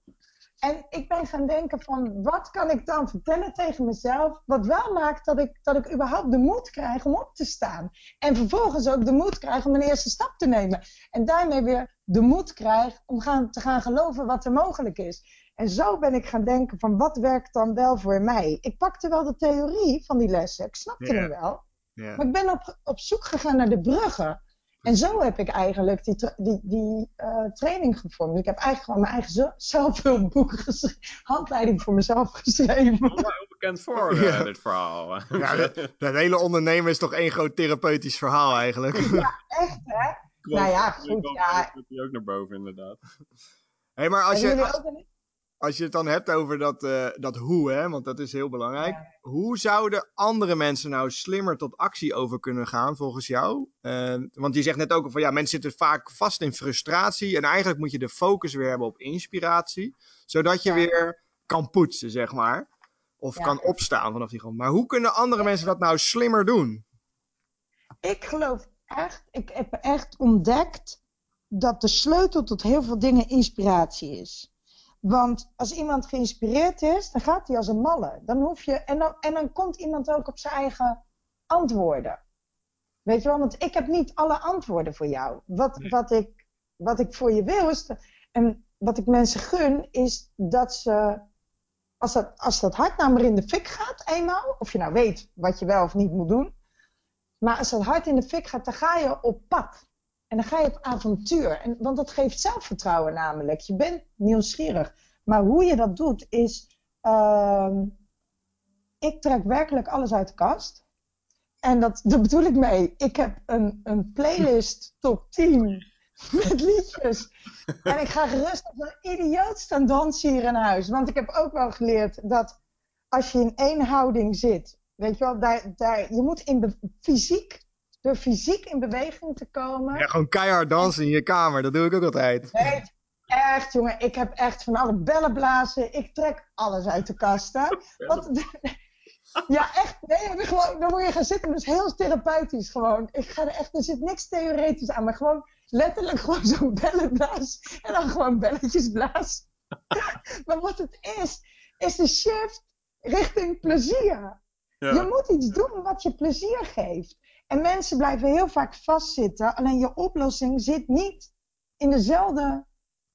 En 0.59 0.85
ik 0.89 1.07
ben 1.07 1.25
gaan 1.25 1.47
denken 1.47 1.81
van, 1.81 2.23
wat 2.23 2.49
kan 2.49 2.69
ik 2.69 2.85
dan 2.85 3.09
vertellen 3.09 3.53
tegen 3.53 3.85
mezelf, 3.85 4.41
wat 4.45 4.65
wel 4.65 4.93
maakt 4.93 5.25
dat 5.25 5.39
ik, 5.39 5.59
dat 5.63 5.75
ik 5.75 5.93
überhaupt 5.93 6.31
de 6.31 6.37
moed 6.37 6.69
krijg 6.69 7.05
om 7.05 7.15
op 7.15 7.35
te 7.35 7.45
staan. 7.45 7.89
En 8.19 8.35
vervolgens 8.35 8.89
ook 8.89 9.05
de 9.05 9.11
moed 9.11 9.37
krijg 9.37 9.65
om 9.65 9.75
een 9.75 9.81
eerste 9.81 10.09
stap 10.09 10.33
te 10.37 10.47
nemen. 10.47 10.81
En 11.09 11.25
daarmee 11.25 11.63
weer 11.63 11.95
de 12.03 12.21
moed 12.21 12.53
krijg 12.53 13.01
om 13.05 13.19
gaan, 13.19 13.51
te 13.51 13.59
gaan 13.59 13.81
geloven 13.81 14.25
wat 14.25 14.45
er 14.45 14.51
mogelijk 14.51 14.97
is. 14.97 15.23
En 15.55 15.69
zo 15.69 15.99
ben 15.99 16.13
ik 16.13 16.25
gaan 16.25 16.43
denken 16.43 16.79
van, 16.79 16.97
wat 16.97 17.17
werkt 17.17 17.53
dan 17.53 17.73
wel 17.73 17.97
voor 17.97 18.21
mij? 18.21 18.57
Ik 18.61 18.77
pakte 18.77 19.09
wel 19.09 19.23
de 19.23 19.35
theorie 19.35 20.05
van 20.05 20.17
die 20.17 20.29
lessen, 20.29 20.65
ik 20.65 20.75
snapte 20.75 21.15
hem 21.15 21.29
wel. 21.29 21.65
Maar 21.93 22.25
ik 22.25 22.31
ben 22.31 22.49
op, 22.49 22.77
op 22.83 22.99
zoek 22.99 23.23
gegaan 23.23 23.57
naar 23.57 23.69
de 23.69 23.81
bruggen. 23.81 24.41
En 24.87 24.95
zo 24.95 25.21
heb 25.21 25.39
ik 25.39 25.47
eigenlijk 25.47 26.03
die, 26.03 26.15
die, 26.37 26.59
die 26.63 27.09
uh, 27.17 27.51
training 27.53 27.99
gevormd. 27.99 28.37
Ik 28.37 28.45
heb 28.45 28.55
eigenlijk 28.55 28.83
gewoon 28.83 28.99
mijn 28.99 29.13
eigen 29.13 29.53
zelfhulpboek 29.57 30.51
geschreven. 30.59 30.99
Handleiding 31.23 31.81
voor 31.81 31.93
mezelf 31.93 32.31
geschreven. 32.31 32.99
Dat 32.99 33.17
heel 33.17 33.47
bekend 33.49 33.81
voor, 33.81 34.13
uh, 34.17 34.43
dit 34.43 34.59
verhaal. 34.59 35.15
Ja, 35.29 35.55
het 35.97 36.15
hele 36.15 36.37
ondernemen 36.37 36.91
is 36.91 36.97
toch 36.97 37.13
één 37.13 37.31
groot 37.31 37.55
therapeutisch 37.55 38.17
verhaal 38.17 38.57
eigenlijk. 38.57 38.97
Ja, 38.97 39.41
echt 39.47 39.79
hè? 39.83 40.11
nou 40.41 40.69
ja, 40.69 40.91
goed. 40.91 41.29
Ja. 41.33 41.69
Komt 41.73 41.85
hij 41.89 42.03
ook 42.05 42.11
naar 42.11 42.23
boven 42.23 42.55
inderdaad. 42.55 42.97
Hé, 42.99 43.07
hey, 43.93 44.09
maar 44.09 44.23
als 44.23 44.41
je 44.41 44.55
als 45.57 45.77
je 45.77 45.83
het 45.83 45.91
dan 45.91 46.07
hebt 46.07 46.29
over 46.29 46.57
dat, 46.57 46.83
uh, 46.83 47.07
dat 47.13 47.35
hoe, 47.35 47.71
hè, 47.71 47.89
want 47.89 48.05
dat 48.05 48.19
is 48.19 48.31
heel 48.31 48.49
belangrijk. 48.49 48.95
Hoe 49.21 49.57
zouden 49.57 50.09
andere 50.13 50.55
mensen 50.55 50.89
nou 50.89 51.11
slimmer 51.11 51.57
tot 51.57 51.77
actie 51.77 52.13
over 52.13 52.39
kunnen 52.39 52.67
gaan, 52.67 52.95
volgens 52.95 53.27
jou? 53.27 53.69
Uh, 53.81 54.15
want 54.33 54.55
je 54.55 54.61
zegt 54.61 54.77
net 54.77 54.93
ook 54.93 55.11
van 55.11 55.21
ja, 55.21 55.31
mensen 55.31 55.61
zitten 55.61 55.79
vaak 55.79 56.11
vast 56.11 56.41
in 56.41 56.53
frustratie. 56.53 57.37
En 57.37 57.43
eigenlijk 57.43 57.79
moet 57.79 57.91
je 57.91 57.99
de 57.99 58.09
focus 58.09 58.53
weer 58.53 58.69
hebben 58.69 58.87
op 58.87 58.99
inspiratie. 58.99 59.95
Zodat 60.25 60.63
je 60.63 60.73
weer 60.73 61.23
kan 61.45 61.69
poetsen, 61.69 62.11
zeg 62.11 62.33
maar. 62.33 62.69
Of 63.19 63.35
kan 63.35 63.63
opstaan 63.63 64.11
vanaf 64.11 64.29
die 64.29 64.39
grond. 64.39 64.57
Maar 64.57 64.69
hoe 64.69 64.85
kunnen 64.85 65.13
andere 65.13 65.43
mensen 65.43 65.67
dat 65.67 65.79
nou 65.79 65.97
slimmer 65.97 66.45
doen? 66.45 66.85
Ik 67.99 68.25
geloof 68.25 68.67
echt, 68.85 69.23
ik 69.31 69.49
heb 69.49 69.73
echt 69.73 70.17
ontdekt 70.17 71.03
dat 71.47 71.81
de 71.81 71.87
sleutel 71.87 72.43
tot 72.43 72.61
heel 72.61 72.83
veel 72.83 72.99
dingen 72.99 73.27
inspiratie 73.27 74.19
is. 74.19 74.56
Want 75.07 75.51
als 75.55 75.71
iemand 75.71 76.05
geïnspireerd 76.05 76.81
is, 76.81 77.11
dan 77.11 77.21
gaat 77.21 77.47
hij 77.47 77.57
als 77.57 77.67
een 77.67 77.81
malle. 77.81 78.19
Dan 78.21 78.41
hoef 78.41 78.63
je, 78.63 78.73
en, 78.73 78.99
dan, 78.99 79.15
en 79.19 79.33
dan 79.33 79.51
komt 79.51 79.75
iemand 79.75 80.09
ook 80.09 80.27
op 80.27 80.37
zijn 80.37 80.53
eigen 80.53 81.03
antwoorden. 81.45 82.19
Weet 83.01 83.21
je 83.21 83.27
wel, 83.27 83.39
want 83.39 83.63
ik 83.63 83.73
heb 83.73 83.87
niet 83.87 84.15
alle 84.15 84.39
antwoorden 84.39 84.95
voor 84.95 85.07
jou. 85.07 85.41
Wat, 85.45 85.87
wat, 85.89 86.11
ik, 86.11 86.45
wat 86.75 86.99
ik 86.99 87.13
voor 87.13 87.31
je 87.31 87.43
wil 87.43 87.69
is, 87.69 87.89
en 88.31 88.65
wat 88.77 88.97
ik 88.97 89.05
mensen 89.05 89.39
gun, 89.39 89.87
is 89.91 90.31
dat 90.35 90.73
ze, 90.75 91.21
als 91.97 92.13
dat, 92.13 92.39
als 92.39 92.59
dat 92.59 92.75
hart 92.75 92.97
nou 92.97 93.13
maar 93.13 93.21
in 93.21 93.35
de 93.35 93.47
fik 93.47 93.67
gaat 93.67 94.09
eenmaal, 94.09 94.55
of 94.59 94.71
je 94.71 94.77
nou 94.77 94.93
weet 94.93 95.31
wat 95.33 95.59
je 95.59 95.65
wel 95.65 95.83
of 95.83 95.93
niet 95.93 96.11
moet 96.11 96.29
doen, 96.29 96.55
maar 97.37 97.57
als 97.57 97.69
dat 97.69 97.83
hart 97.83 98.07
in 98.07 98.15
de 98.15 98.23
fik 98.23 98.47
gaat, 98.47 98.65
dan 98.65 98.73
ga 98.73 98.97
je 98.97 99.23
op 99.23 99.41
pad. 99.47 99.87
En 100.27 100.37
dan 100.37 100.45
ga 100.45 100.59
je 100.59 100.67
op 100.67 100.79
avontuur. 100.81 101.61
En, 101.61 101.75
want 101.79 101.97
dat 101.97 102.11
geeft 102.11 102.39
zelfvertrouwen 102.39 103.13
namelijk. 103.13 103.59
Je 103.59 103.75
bent 103.75 104.03
nieuwsgierig. 104.15 104.95
Maar 105.23 105.41
hoe 105.43 105.63
je 105.63 105.75
dat 105.75 105.97
doet 105.97 106.25
is... 106.29 106.75
Uh, 107.01 107.81
ik 108.99 109.21
trek 109.21 109.43
werkelijk 109.43 109.87
alles 109.87 110.13
uit 110.13 110.27
de 110.27 110.33
kast. 110.33 110.85
En 111.59 111.79
dat, 111.79 112.01
daar 112.03 112.21
bedoel 112.21 112.41
ik 112.41 112.55
mee. 112.55 112.93
Ik 112.97 113.15
heb 113.15 113.39
een, 113.45 113.79
een 113.83 114.11
playlist 114.13 114.95
top 114.99 115.31
10 115.31 115.85
met 116.31 116.61
liedjes. 116.61 117.31
En 117.83 117.99
ik 117.99 118.07
ga 118.07 118.27
gerust 118.27 118.69
op 118.69 118.81
een 118.81 119.11
idioot 119.11 119.59
staan 119.59 119.85
dansen 119.85 120.31
hier 120.31 120.43
in 120.43 120.55
huis. 120.55 120.89
Want 120.89 121.09
ik 121.09 121.15
heb 121.15 121.29
ook 121.29 121.51
wel 121.51 121.71
geleerd 121.71 122.29
dat 122.29 122.61
als 123.07 123.31
je 123.31 123.39
in 123.39 123.55
één 123.55 123.81
houding 123.81 124.35
zit... 124.35 124.79
Weet 124.95 125.17
je 125.17 125.23
wel, 125.23 125.39
daar, 125.39 125.73
daar, 125.75 126.13
je 126.13 126.21
moet 126.21 126.39
in 126.39 126.79
fysiek 126.99 127.66
door 128.07 128.15
fysiek 128.15 128.65
in 128.65 128.79
beweging 128.79 129.37
te 129.37 129.45
komen. 129.45 129.97
Ja, 129.97 130.05
gewoon 130.05 130.29
keihard 130.29 130.69
dansen 130.69 131.03
in 131.03 131.09
je 131.09 131.21
kamer, 131.21 131.61
dat 131.61 131.73
doe 131.73 131.85
ik 131.85 131.93
ook 131.93 132.03
altijd. 132.03 132.53
Nee, 132.53 132.81
echt 133.25 133.73
jongen, 133.73 133.99
ik 133.99 134.15
heb 134.15 134.33
echt 134.33 134.63
van 134.63 134.75
alle 134.75 134.95
bellen 134.95 135.33
blazen, 135.33 135.93
ik 135.93 136.13
trek 136.13 136.49
alles 136.53 136.85
uit 136.85 137.07
de 137.07 137.13
kast. 137.13 137.53
Hè? 137.53 137.67
Wat, 137.97 138.29
ja, 139.47 139.75
echt, 139.75 139.97
nee, 140.01 140.45
gewoon, 140.45 140.79
dan 140.79 140.89
moet 140.89 141.05
je 141.05 141.11
gaan 141.11 141.23
zitten, 141.23 141.51
dus 141.51 141.65
heel 141.65 141.95
therapeutisch 141.95 142.69
gewoon. 142.69 143.09
Ik 143.11 143.29
ga 143.29 143.41
er 143.41 143.55
echt, 143.55 143.75
er 143.75 143.83
zit 143.83 143.99
niks 143.99 144.27
theoretisch 144.27 144.89
aan, 144.91 145.03
maar 145.03 145.15
gewoon 145.15 145.43
letterlijk 145.65 146.19
gewoon 146.19 146.45
zo'n 146.55 146.73
bellen 146.73 147.11
blazen 147.13 147.59
en 147.81 147.93
dan 147.93 148.09
gewoon 148.09 148.39
belletjes 148.39 148.91
blazen. 148.91 149.45
maar 150.45 150.59
wat 150.59 150.77
het 150.77 150.97
is, 151.21 151.39
is 151.77 151.95
de 151.95 152.07
shift 152.07 152.65
richting 152.99 153.59
plezier. 153.59 154.41
Ja. 154.79 154.93
Je 154.93 155.01
moet 155.01 155.29
iets 155.29 155.49
doen 155.49 155.81
wat 155.83 156.03
je 156.03 156.15
plezier 156.15 156.59
geeft. 156.65 157.17
En 157.47 157.61
mensen 157.61 157.97
blijven 157.97 158.27
heel 158.29 158.47
vaak 158.47 158.75
vastzitten. 158.75 159.55
Alleen 159.55 159.77
je 159.79 159.95
oplossing 159.95 160.61
zit 160.61 160.87
niet 160.87 161.33
in 161.77 161.89
dezelfde 161.89 162.65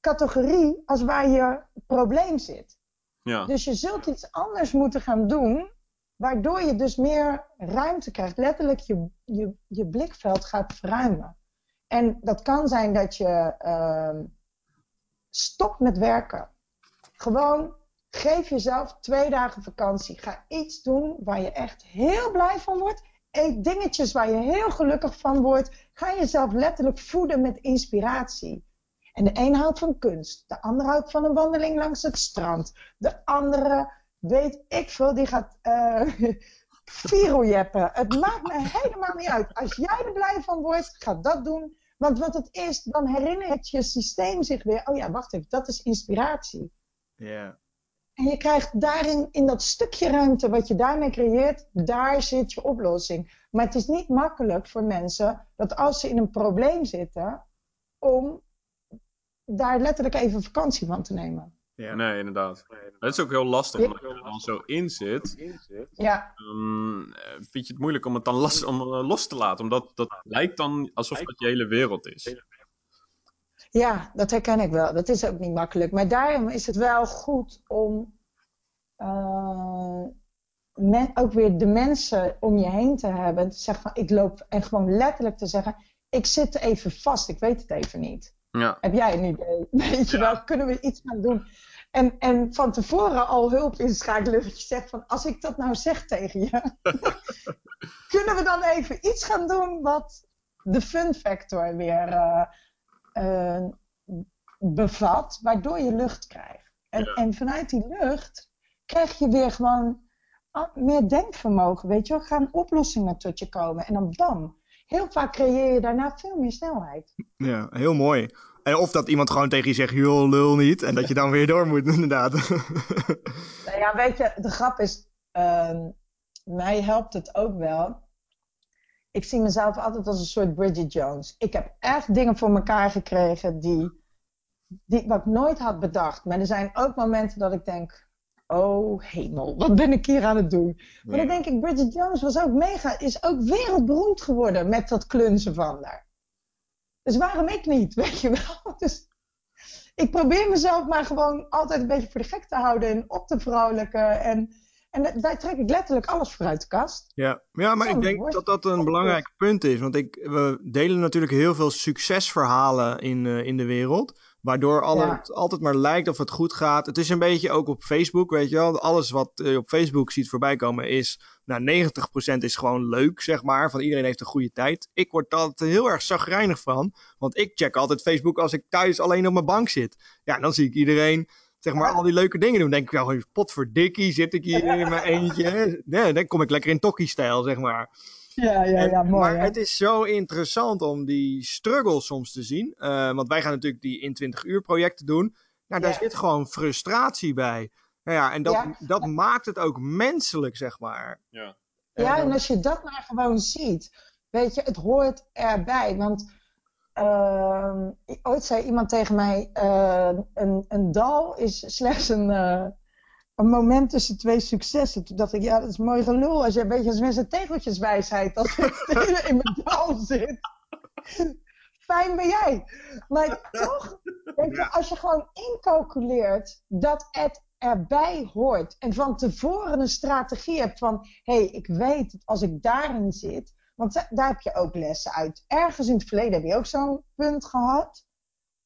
categorie 0.00 0.82
als 0.84 1.02
waar 1.02 1.28
je 1.28 1.62
probleem 1.86 2.38
zit. 2.38 2.76
Ja. 3.22 3.44
Dus 3.44 3.64
je 3.64 3.74
zult 3.74 4.06
iets 4.06 4.30
anders 4.30 4.72
moeten 4.72 5.00
gaan 5.00 5.26
doen, 5.26 5.70
waardoor 6.16 6.62
je 6.62 6.76
dus 6.76 6.96
meer 6.96 7.46
ruimte 7.56 8.10
krijgt. 8.10 8.36
Letterlijk 8.36 8.80
je, 8.80 9.08
je, 9.24 9.54
je 9.66 9.86
blikveld 9.86 10.44
gaat 10.44 10.72
verruimen. 10.72 11.36
En 11.86 12.18
dat 12.20 12.42
kan 12.42 12.68
zijn 12.68 12.94
dat 12.94 13.16
je 13.16 13.54
uh, 13.64 14.20
stopt 15.30 15.80
met 15.80 15.98
werken. 15.98 16.50
Gewoon 17.12 17.74
geef 18.10 18.48
jezelf 18.48 18.98
twee 19.00 19.30
dagen 19.30 19.62
vakantie. 19.62 20.18
Ga 20.18 20.44
iets 20.48 20.82
doen 20.82 21.16
waar 21.24 21.40
je 21.40 21.52
echt 21.52 21.82
heel 21.82 22.30
blij 22.30 22.58
van 22.58 22.78
wordt. 22.78 23.02
Dingetjes 23.62 24.12
waar 24.12 24.30
je 24.30 24.36
heel 24.36 24.70
gelukkig 24.70 25.18
van 25.18 25.40
wordt. 25.40 25.88
Ga 25.92 26.14
jezelf 26.14 26.52
letterlijk 26.52 26.98
voeden 26.98 27.40
met 27.40 27.58
inspiratie. 27.58 28.64
En 29.12 29.24
de 29.24 29.30
een 29.34 29.54
houdt 29.54 29.78
van 29.78 29.98
kunst, 29.98 30.44
de 30.46 30.62
ander 30.62 30.86
houdt 30.86 31.10
van 31.10 31.24
een 31.24 31.34
wandeling 31.34 31.78
langs 31.78 32.02
het 32.02 32.18
strand. 32.18 32.72
De 32.96 33.24
andere, 33.24 33.92
weet 34.18 34.64
ik 34.68 34.90
veel, 34.90 35.14
die 35.14 35.26
gaat 35.26 35.58
uh. 35.62 36.00
Het 37.92 38.20
maakt 38.20 38.42
me 38.42 38.68
helemaal 38.72 39.14
niet 39.16 39.28
uit. 39.28 39.54
Als 39.54 39.76
jij 39.76 40.02
er 40.06 40.12
blij 40.12 40.42
van 40.42 40.60
wordt, 40.60 40.94
ga 40.98 41.14
dat 41.14 41.44
doen. 41.44 41.76
Want 41.96 42.18
wat 42.18 42.34
het 42.34 42.48
is, 42.50 42.82
dan 42.82 43.06
herinnert 43.06 43.68
je 43.68 43.82
systeem 43.82 44.42
zich 44.42 44.62
weer. 44.62 44.82
Oh 44.84 44.96
ja, 44.96 45.10
wacht 45.10 45.32
even, 45.32 45.46
dat 45.48 45.68
is 45.68 45.82
inspiratie. 45.82 46.72
Ja. 47.14 47.58
En 48.14 48.24
je 48.24 48.36
krijgt 48.36 48.80
daarin, 48.80 49.28
in 49.30 49.46
dat 49.46 49.62
stukje 49.62 50.10
ruimte 50.10 50.48
wat 50.48 50.68
je 50.68 50.74
daarmee 50.74 51.10
creëert, 51.10 51.68
daar 51.72 52.22
zit 52.22 52.52
je 52.52 52.62
oplossing. 52.62 53.46
Maar 53.50 53.64
het 53.64 53.74
is 53.74 53.86
niet 53.86 54.08
makkelijk 54.08 54.68
voor 54.68 54.84
mensen 54.84 55.46
dat 55.56 55.76
als 55.76 56.00
ze 56.00 56.08
in 56.08 56.18
een 56.18 56.30
probleem 56.30 56.84
zitten, 56.84 57.44
om 57.98 58.42
daar 59.44 59.80
letterlijk 59.80 60.14
even 60.14 60.42
vakantie 60.42 60.86
van 60.86 61.02
te 61.02 61.14
nemen. 61.14 61.56
Ja. 61.74 61.94
Nee, 61.94 62.18
inderdaad. 62.18 62.64
Het 62.98 63.12
is 63.12 63.20
ook 63.20 63.30
heel 63.30 63.44
lastig, 63.44 63.84
omdat 63.84 64.00
je 64.00 64.08
er 64.08 64.22
dan 64.22 64.40
zo 64.40 64.56
in 64.56 64.90
zit. 64.90 65.54
Ja. 65.92 66.32
Dan 66.34 67.14
vind 67.50 67.66
je 67.66 67.72
het 67.72 67.78
moeilijk 67.78 68.06
om 68.06 68.14
het 68.14 68.24
dan 68.24 68.34
los, 68.34 68.64
om, 68.64 68.82
los 68.82 69.26
te 69.26 69.36
laten. 69.36 69.64
Omdat 69.64 69.90
dat 69.94 70.20
lijkt 70.22 70.56
dan 70.56 70.90
alsof 70.94 71.18
dat 71.18 71.38
je 71.40 71.46
hele 71.46 71.66
wereld 71.66 72.06
is. 72.06 72.36
Ja, 73.72 74.10
dat 74.14 74.30
herken 74.30 74.60
ik 74.60 74.70
wel. 74.70 74.92
Dat 74.92 75.08
is 75.08 75.24
ook 75.24 75.38
niet 75.38 75.54
makkelijk. 75.54 75.92
Maar 75.92 76.08
daarom 76.08 76.48
is 76.48 76.66
het 76.66 76.76
wel 76.76 77.06
goed 77.06 77.62
om 77.66 78.18
uh, 78.98 80.04
met, 80.74 81.10
ook 81.14 81.32
weer 81.32 81.58
de 81.58 81.66
mensen 81.66 82.36
om 82.40 82.58
je 82.58 82.70
heen 82.70 82.96
te 82.96 83.06
hebben. 83.06 83.50
Te 83.50 83.58
zeggen 83.58 83.82
van 83.82 84.04
ik 84.04 84.10
loop 84.10 84.46
en 84.48 84.62
gewoon 84.62 84.96
letterlijk 84.96 85.38
te 85.38 85.46
zeggen: 85.46 85.76
ik 86.08 86.26
zit 86.26 86.58
even 86.58 86.90
vast, 86.90 87.28
ik 87.28 87.38
weet 87.38 87.60
het 87.60 87.70
even 87.70 88.00
niet. 88.00 88.34
Ja. 88.50 88.78
Heb 88.80 88.94
jij 88.94 89.12
een 89.12 89.24
idee? 89.24 89.66
Weet 89.90 90.10
je 90.10 90.18
wel, 90.18 90.44
kunnen 90.44 90.66
we 90.66 90.80
iets 90.80 91.00
gaan 91.04 91.20
doen? 91.20 91.46
En, 91.90 92.18
en 92.18 92.54
van 92.54 92.72
tevoren 92.72 93.26
al 93.26 93.50
hulp 93.50 93.78
inschakelen. 93.78 94.42
Dat 94.42 94.60
je 94.60 94.66
zegt 94.66 94.90
van, 94.90 95.06
als 95.06 95.24
ik 95.24 95.40
dat 95.40 95.56
nou 95.56 95.74
zeg 95.74 96.06
tegen 96.06 96.40
je. 96.40 96.50
kunnen 98.14 98.36
we 98.36 98.42
dan 98.44 98.62
even 98.62 98.96
iets 99.00 99.24
gaan 99.24 99.48
doen 99.48 99.82
wat 99.82 100.26
de 100.62 100.80
fun 100.80 101.14
factor 101.14 101.76
weer 101.76 102.08
uh, 102.08 102.44
uh, 103.18 103.68
bevat. 104.58 105.38
Waardoor 105.42 105.78
je 105.78 105.94
lucht 105.94 106.26
krijgt. 106.26 106.70
En, 106.88 107.04
Ja. 107.04 107.14
en 107.14 107.34
vanuit 107.34 107.70
die 107.70 107.86
lucht 108.00 108.50
krijg 108.84 109.18
je 109.18 109.28
weer 109.28 109.50
gewoon 109.50 110.00
ah, 110.50 110.76
meer 110.76 111.08
denkvermogen. 111.08 111.88
Weet 111.88 112.06
je 112.06 112.12
wel, 112.12 112.22
gaan 112.22 112.48
oplossingen 112.52 113.18
tot 113.18 113.38
je 113.38 113.48
komen. 113.48 113.86
En 113.86 113.94
dan 113.94 114.14
bam. 114.16 114.60
Heel 114.86 115.06
vaak 115.10 115.32
creëer 115.32 115.72
je 115.74 115.80
daarna 115.80 116.12
veel 116.16 116.36
meer 116.38 116.52
snelheid. 116.52 117.12
Ja, 117.36 117.66
heel 117.70 117.94
mooi. 117.94 118.28
En 118.62 118.76
of 118.76 118.90
dat 118.90 119.08
iemand 119.08 119.30
gewoon 119.30 119.48
tegen 119.48 119.68
je 119.68 119.74
zegt, 119.74 119.92
joh, 119.92 120.28
lul 120.28 120.56
niet. 120.56 120.82
En 120.82 120.94
dat 120.94 121.08
je 121.08 121.14
dan 121.14 121.30
weer 121.30 121.46
door 121.46 121.66
moet, 121.66 121.86
inderdaad. 121.94 122.32
Nou 122.32 123.78
ja, 123.78 123.96
weet 123.96 124.16
je, 124.16 124.32
de 124.36 124.50
grap 124.50 124.78
is, 124.78 125.08
ehm, 125.30 125.90
mij 126.44 126.82
helpt 126.82 127.12
het 127.12 127.34
ook 127.34 127.58
wel. 127.58 128.10
Ik 129.12 129.24
zie 129.24 129.40
mezelf 129.40 129.78
altijd 129.78 130.06
als 130.06 130.18
een 130.18 130.24
soort 130.24 130.54
Bridget 130.54 130.92
Jones. 130.92 131.34
Ik 131.38 131.52
heb 131.52 131.74
echt 131.78 132.14
dingen 132.14 132.36
voor 132.36 132.54
elkaar 132.54 132.90
gekregen 132.90 133.60
die, 133.60 134.02
die 134.66 135.06
wat 135.06 135.18
ik 135.18 135.26
nooit 135.26 135.58
had 135.58 135.80
bedacht. 135.80 136.24
Maar 136.24 136.40
er 136.40 136.46
zijn 136.46 136.70
ook 136.72 136.96
momenten 136.96 137.38
dat 137.38 137.52
ik 137.52 137.64
denk, 137.64 138.08
oh 138.46 139.02
hemel, 139.02 139.56
wat 139.56 139.74
ben 139.74 139.92
ik 139.92 140.06
hier 140.06 140.24
aan 140.24 140.36
het 140.36 140.50
doen? 140.50 140.80
Maar 141.02 141.16
dan 141.16 141.26
denk 141.26 141.46
ik, 141.46 141.60
Bridget 141.60 141.92
Jones 141.92 142.22
was 142.22 142.38
ook 142.38 142.52
mega, 142.52 142.98
is 142.98 143.22
ook 143.22 143.40
wereldberoemd 143.40 144.22
geworden 144.22 144.68
met 144.68 144.88
dat 144.88 145.06
klunzen 145.06 145.54
van 145.54 145.84
haar. 145.84 146.06
Dus 147.02 147.16
waarom 147.16 147.48
ik 147.48 147.66
niet, 147.66 147.94
weet 148.02 148.20
je 148.20 148.30
wel? 148.30 148.76
Dus 148.76 149.08
ik 149.94 150.10
probeer 150.10 150.50
mezelf 150.50 150.86
maar 150.86 151.04
gewoon 151.04 151.48
altijd 151.48 151.80
een 151.80 151.86
beetje 151.86 152.10
voor 152.10 152.20
de 152.20 152.28
gek 152.28 152.44
te 152.44 152.56
houden 152.56 152.88
en 152.88 153.10
op 153.10 153.26
te 153.26 153.40
vrolijken. 153.40 154.20
En, 154.20 154.52
en 154.92 155.20
daar 155.20 155.38
trek 155.38 155.56
ik 155.56 155.70
letterlijk 155.70 156.06
alles 156.06 156.34
voor 156.34 156.46
uit 156.46 156.60
de 156.60 156.66
kast. 156.66 157.12
Ja, 157.14 157.42
ja 157.52 157.74
maar 157.74 157.88
Zo, 157.88 157.96
ik 157.96 158.02
denk 158.02 158.32
dat 158.32 158.46
dat 158.46 158.64
een 158.64 158.84
belangrijk 158.84 159.32
punt 159.36 159.64
is. 159.64 159.80
Want 159.80 159.94
ik, 159.96 160.14
we 160.22 160.58
delen 160.62 161.00
natuurlijk 161.00 161.32
heel 161.32 161.54
veel 161.54 161.70
succesverhalen 161.70 162.98
in, 162.98 163.26
eh, 163.26 163.44
in 163.46 163.56
de 163.56 163.64
wereld. 163.64 164.18
Waardoor 164.40 164.82
alle, 164.82 165.04
Ja. 165.04 165.16
het 165.16 165.32
altijd 165.32 165.60
maar 165.60 165.74
lijkt 165.74 166.08
of 166.08 166.18
het 166.18 166.30
goed 166.30 166.52
gaat. 166.52 166.86
Het 166.86 166.98
is 166.98 167.08
een 167.08 167.18
beetje 167.18 167.50
ook 167.50 167.68
op 167.68 167.82
Facebook, 167.82 168.30
weet 168.30 168.48
je 168.48 168.56
wel. 168.56 168.80
Alles 168.80 169.10
wat 169.10 169.30
je 169.34 169.56
op 169.56 169.68
Facebook 169.68 170.12
ziet 170.12 170.28
voorbij 170.28 170.56
komen 170.56 170.88
is... 170.88 171.20
Nou, 171.44 171.62
90% 171.62 172.44
is 172.44 172.56
gewoon 172.56 172.88
leuk, 172.88 173.20
zeg 173.20 173.42
maar. 173.42 173.70
Van 173.70 173.80
iedereen 173.80 174.04
heeft 174.04 174.20
een 174.20 174.26
goede 174.26 174.52
tijd. 174.52 174.88
Ik 174.94 175.10
word 175.10 175.30
daar 175.30 175.40
altijd 175.40 175.70
heel 175.70 175.90
erg 175.90 176.02
zagrijnig 176.02 176.60
van. 176.60 176.94
Want 177.18 177.38
ik 177.38 177.50
check 177.54 177.76
altijd 177.76 178.02
Facebook 178.02 178.38
als 178.38 178.52
ik 178.52 178.64
thuis 178.68 179.00
alleen 179.00 179.26
op 179.26 179.32
mijn 179.32 179.44
bank 179.44 179.68
zit. 179.68 179.96
Ja, 180.24 180.38
dan 180.38 180.52
zie 180.52 180.66
ik 180.66 180.74
iedereen 180.74 181.28
zeg 181.62 181.74
maar, 181.74 181.88
Ja. 181.90 181.94
al 181.96 182.02
die 182.02 182.12
leuke 182.12 182.38
dingen 182.38 182.60
doen. 182.60 182.70
Dan 182.70 182.80
denk 182.80 182.92
ik 182.92 182.98
wel, 183.06 183.22
potverdikkie, 183.32 184.12
zit 184.12 184.34
ik 184.34 184.44
hier 184.44 184.64
in 184.64 184.88
mijn 184.88 185.02
eentje. 185.02 185.82
Nee, 185.84 186.12
dan 186.12 186.26
kom 186.26 186.42
ik 186.42 186.50
lekker 186.50 186.70
in 186.70 186.78
tokkie-stijl, 186.78 187.42
zeg 187.42 187.56
maar. 187.58 187.90
Ja, 188.34 188.64
ja, 188.64 188.82
ja, 188.84 188.90
En- 189.02 189.08
mooi. 189.10 189.20
maar 189.22 189.36
hè? 189.38 189.44
het 189.44 189.56
is 189.56 189.76
zo 189.76 190.02
interessant 190.02 190.82
om 190.82 191.04
die 191.04 191.44
struggle 191.44 192.00
soms 192.00 192.32
te 192.32 192.42
zien. 192.42 192.74
Eh, 192.76 193.12
want 193.12 193.28
wij 193.28 193.42
gaan 193.42 193.52
natuurlijk 193.52 193.82
die 193.82 194.00
in 194.00 194.14
20 194.14 194.44
uur 194.44 194.60
projecten 194.60 195.06
doen. 195.06 195.36
Nou, 195.66 195.82
daar 195.82 195.90
Ja. 195.92 195.98
zit 195.98 196.14
gewoon 196.14 196.46
frustratie 196.46 197.34
bij. 197.34 197.70
Nou 198.04 198.18
ja, 198.18 198.32
en 198.32 198.42
dat, 198.42 198.52
Ja. 198.52 198.76
dat 198.78 199.06
maakt 199.06 199.46
het 199.46 199.58
ook 199.58 199.78
menselijk, 199.80 200.56
zeg 200.56 200.78
maar. 200.80 201.20
Ja. 201.30 201.56
Ja, 201.94 202.16
Eh, 202.16 202.22
en 202.22 202.32
als 202.32 202.46
je 202.46 202.60
dat 202.60 202.84
maar 202.84 203.04
gewoon 203.06 203.38
ziet, 203.38 203.90
weet 204.30 204.54
je, 204.54 204.60
het 204.64 204.76
hoort 204.76 205.24
erbij. 205.32 205.96
Want 205.96 206.30
ehm, 206.92 207.90
ooit 208.22 208.44
zei 208.44 208.62
iemand 208.62 208.88
tegen 208.88 209.14
mij: 209.14 209.50
eh, 209.52 210.18
een, 210.34 210.64
een 210.68 210.92
dal 210.92 211.36
is 211.36 211.76
slechts 211.76 212.08
een, 212.08 212.30
eh, 212.30 212.66
een 213.34 213.48
moment 213.48 213.90
tussen 213.90 214.18
twee 214.18 214.40
successen. 214.40 215.04
Toen 215.04 215.16
dacht 215.16 215.32
ik: 215.32 215.42
ja, 215.42 215.60
dat 215.60 215.68
is 215.68 215.78
mooi 215.78 216.02
gelul. 216.02 216.44
Als 216.44 216.54
je 216.54 216.60
een 216.60 216.68
beetje 216.68 216.90
als 216.90 217.00
mensen 217.00 217.28
tegeltjeswijsheid 217.28 218.36
als 218.36 218.58
ik 218.58 219.24
in 219.28 219.40
mijn 219.42 219.60
dal 219.64 219.94
zit. 219.94 220.38
Fijn 221.78 222.16
ben 222.16 222.28
jij. 222.28 222.64
Maar 223.08 223.48
toch, 223.50 224.00
weet 224.36 224.56
je, 224.56 224.70
als 224.70 224.88
je 224.88 224.96
gewoon 224.96 225.28
incalculeert 225.32 226.62
dat 226.68 227.08
het 227.10 227.42
erbij 227.58 228.30
hoort. 228.32 228.76
En 228.78 228.94
van 228.94 229.16
tevoren 229.16 229.80
een 229.80 229.88
strategie 229.88 230.60
hebt 230.60 230.78
van: 230.78 231.06
hé, 231.22 231.34
hey, 231.34 231.46
ik 231.46 231.66
weet 231.66 232.12
dat 232.12 232.22
als 232.24 232.42
ik 232.42 232.62
daarin 232.62 233.12
zit. 233.12 233.54
Want 233.82 233.94
da- 233.94 234.06
daar 234.10 234.28
heb 234.28 234.40
je 234.40 234.54
ook 234.54 234.74
lessen 234.74 235.12
uit. 235.12 235.44
Ergens 235.46 235.88
in 235.88 235.94
het 235.94 236.08
verleden 236.08 236.32
heb 236.32 236.42
je 236.42 236.54
ook 236.56 236.66
zo'n 236.66 237.04
punt 237.14 237.44
gehad. 237.44 238.04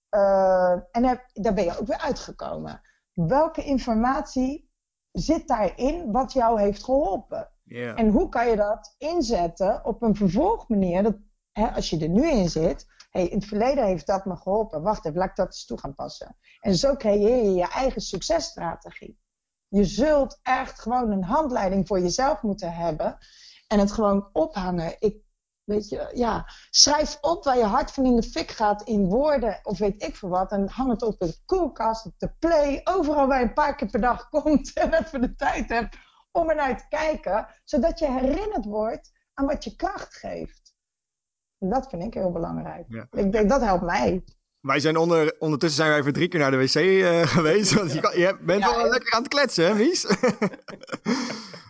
Eh, 0.09 0.73
en 0.91 1.05
heb- 1.05 1.31
daar 1.33 1.55
ben 1.55 1.65
je 1.65 1.79
ook 1.81 1.87
weer 1.87 1.99
uitgekomen. 1.99 2.81
Welke 3.13 3.65
informatie 3.65 4.71
zit 5.13 5.49
daarin 5.49 6.13
wat 6.13 6.33
jou 6.33 6.61
heeft 6.61 6.85
geholpen? 6.85 7.51
En 7.95 8.09
hoe 8.09 8.29
kan 8.29 8.49
je 8.49 8.57
dat 8.57 8.95
inzetten 8.99 9.85
op 9.85 10.03
een 10.03 10.17
vervolgmanier? 10.17 11.03
Dat, 11.03 11.17
hè, 11.53 11.67
als 11.71 11.91
je 11.91 11.99
er 11.99 12.09
nu 12.09 12.31
in 12.31 12.49
zit, 12.49 12.87
hey, 13.11 13.27
in 13.29 13.39
het 13.39 13.47
verleden 13.49 13.85
heeft 13.87 14.07
dat 14.07 14.25
me 14.25 14.37
geholpen. 14.37 14.83
Wacht 14.83 15.05
even, 15.07 15.19
laat 15.19 15.29
ik 15.29 15.37
dat 15.37 15.47
eens 15.47 15.67
toe 15.67 15.79
gaan 15.79 15.95
passen. 15.95 16.37
En 16.61 16.75
zo 16.77 16.97
creëer 16.97 17.45
je 17.45 17.53
je 17.55 17.69
eigen 17.69 18.01
successtrategie. 18.01 19.19
Je 19.69 19.85
zult 19.85 20.39
echt 20.43 20.81
gewoon 20.81 21.11
een 21.11 21.25
handleiding 21.25 21.87
voor 21.87 22.01
jezelf 22.01 22.43
moeten 22.43 22.73
hebben. 22.73 23.19
En 23.67 23.79
het 23.79 23.93
gewoon 23.93 24.29
ophangen. 24.33 24.97
Ik, 24.99 25.17
weet 25.65 25.89
je, 25.89 26.11
ja, 26.15 26.49
schrijf 26.71 27.19
op 27.21 27.45
waar 27.45 27.59
je 27.59 27.65
hart 27.65 27.91
van 27.91 28.05
in 28.05 28.17
de 28.17 28.23
fik 28.23 28.51
gaat 28.51 28.83
in 28.83 29.05
woorden 29.05 29.61
of 29.63 29.79
weet 29.79 30.03
ik 30.03 30.17
veel 30.17 30.29
wat. 30.29 30.53
En 30.53 30.69
hang 30.69 30.91
het 30.91 31.03
op 31.03 31.19
de 31.19 31.37
koelkast, 31.47 32.07
op 32.07 32.15
de 32.19 32.35
play, 32.39 32.81
overal 32.85 33.27
waar 33.27 33.41
je 33.41 33.47
een 33.47 33.55
paar 33.55 33.77
keer 33.77 33.91
per 33.91 34.01
dag 34.01 34.29
komt 34.31 34.73
en 34.73 34.95
even 34.95 35.21
de 35.21 35.35
tijd 35.35 35.69
hebt 35.69 35.97
om 36.31 36.51
er 36.51 36.57
naar 36.57 36.79
te 36.79 36.89
kijken, 36.89 37.47
zodat 37.65 37.99
je 37.99 38.11
herinnerd 38.11 38.65
wordt 38.65 39.13
aan 39.35 39.47
wat 39.47 39.65
je 39.65 39.77
kracht 39.77 40.15
geeft. 40.17 40.75
En 41.59 41.69
dat 41.69 41.89
vind 41.89 42.03
ik 42.03 42.15
heel 42.15 42.33
belangrijk. 42.33 42.85
Ja. 42.89 43.07
Ik 43.11 43.33
denk 43.33 43.49
dat 43.49 43.61
helpt 43.61 43.85
mij. 43.85 44.25
Wij 44.61 44.81
zijn 44.81 44.97
onder, 44.97 45.37
ondertussen 45.39 45.79
zijn 45.79 45.91
wij 45.91 46.01
even 46.01 46.13
drie 46.13 46.29
keer 46.29 46.41
naar 46.41 46.51
de 46.51 46.57
wc 46.57 46.75
eh, 46.75 47.27
geweest. 47.37 47.73
Want 47.73 47.93
je, 47.93 48.01
kan, 48.01 48.19
je 48.19 48.39
bent 48.41 48.63
Ja, 48.63 48.77
wel 48.77 48.89
lekker 48.89 49.13
aan 49.13 49.23
het 49.23 49.29
kletsen, 49.29 49.67
hè, 49.67 49.75
Mies? 49.75 50.05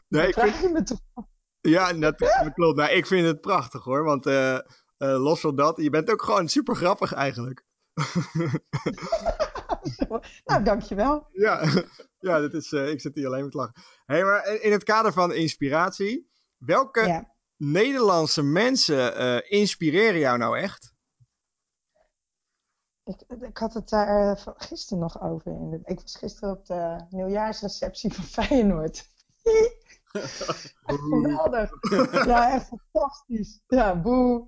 nee, 0.08 0.28
ik 0.28 0.34
vind, 0.34 0.58
je 0.58 0.70
me 0.72 0.82
toch? 0.82 1.00
Ja, 1.66 1.92
dat, 1.92 2.18
dat 2.18 2.52
klopt. 2.54 2.76
Nou, 2.76 2.90
ik 2.90 3.06
vind 3.06 3.26
het 3.26 3.40
prachtig 3.40 3.84
hoor. 3.84 4.04
Want 4.04 4.26
eh, 4.26 4.54
eh, 4.54 4.62
los 4.98 5.40
van 5.40 5.56
dat, 5.56 5.76
je 5.76 5.90
bent 5.90 6.10
ook 6.10 6.22
gewoon 6.22 6.48
super 6.48 6.76
grappig 6.76 7.12
eigenlijk. 7.12 7.64
nou, 10.44 10.62
dankjewel. 10.64 11.28
Ja, 11.32 11.68
ja 12.18 12.40
dit 12.40 12.54
is, 12.54 12.72
eh, 12.72 12.88
ik 12.88 13.00
zit 13.00 13.14
hier 13.14 13.26
alleen 13.26 13.44
met 13.44 13.54
lachen. 13.54 13.82
Hey, 14.04 14.24
maar 14.24 14.46
in 14.46 14.72
het 14.72 14.84
kader 14.84 15.12
van 15.12 15.34
inspiratie, 15.34 16.30
welke 16.56 17.06
Ja. 17.06 17.34
Nederlandse 17.56 18.42
mensen 18.42 19.48
inspireren 19.50 20.20
jou 20.20 20.38
nou 20.38 20.58
echt? 20.58 20.94
Ik, 23.04 23.24
ik 23.40 23.58
had 23.58 23.74
het 23.74 23.88
daar 23.88 24.38
gisteren 24.56 24.98
nog 24.98 25.22
over. 25.22 25.52
In 25.52 25.70
de, 25.70 25.80
ik 25.84 26.00
was 26.00 26.16
gisteren 26.16 26.50
op 26.50 26.66
de 26.66 27.06
nieuwjaarsreceptie 27.10 28.12
van 28.12 28.24
Feyenoord. 28.24 29.10
Echt 30.86 31.00
geweldig. 31.00 31.70
Ja, 32.26 32.52
echt 32.52 32.66
fantastisch. 32.66 33.62
Ja, 33.66 34.00
boe. 34.00 34.46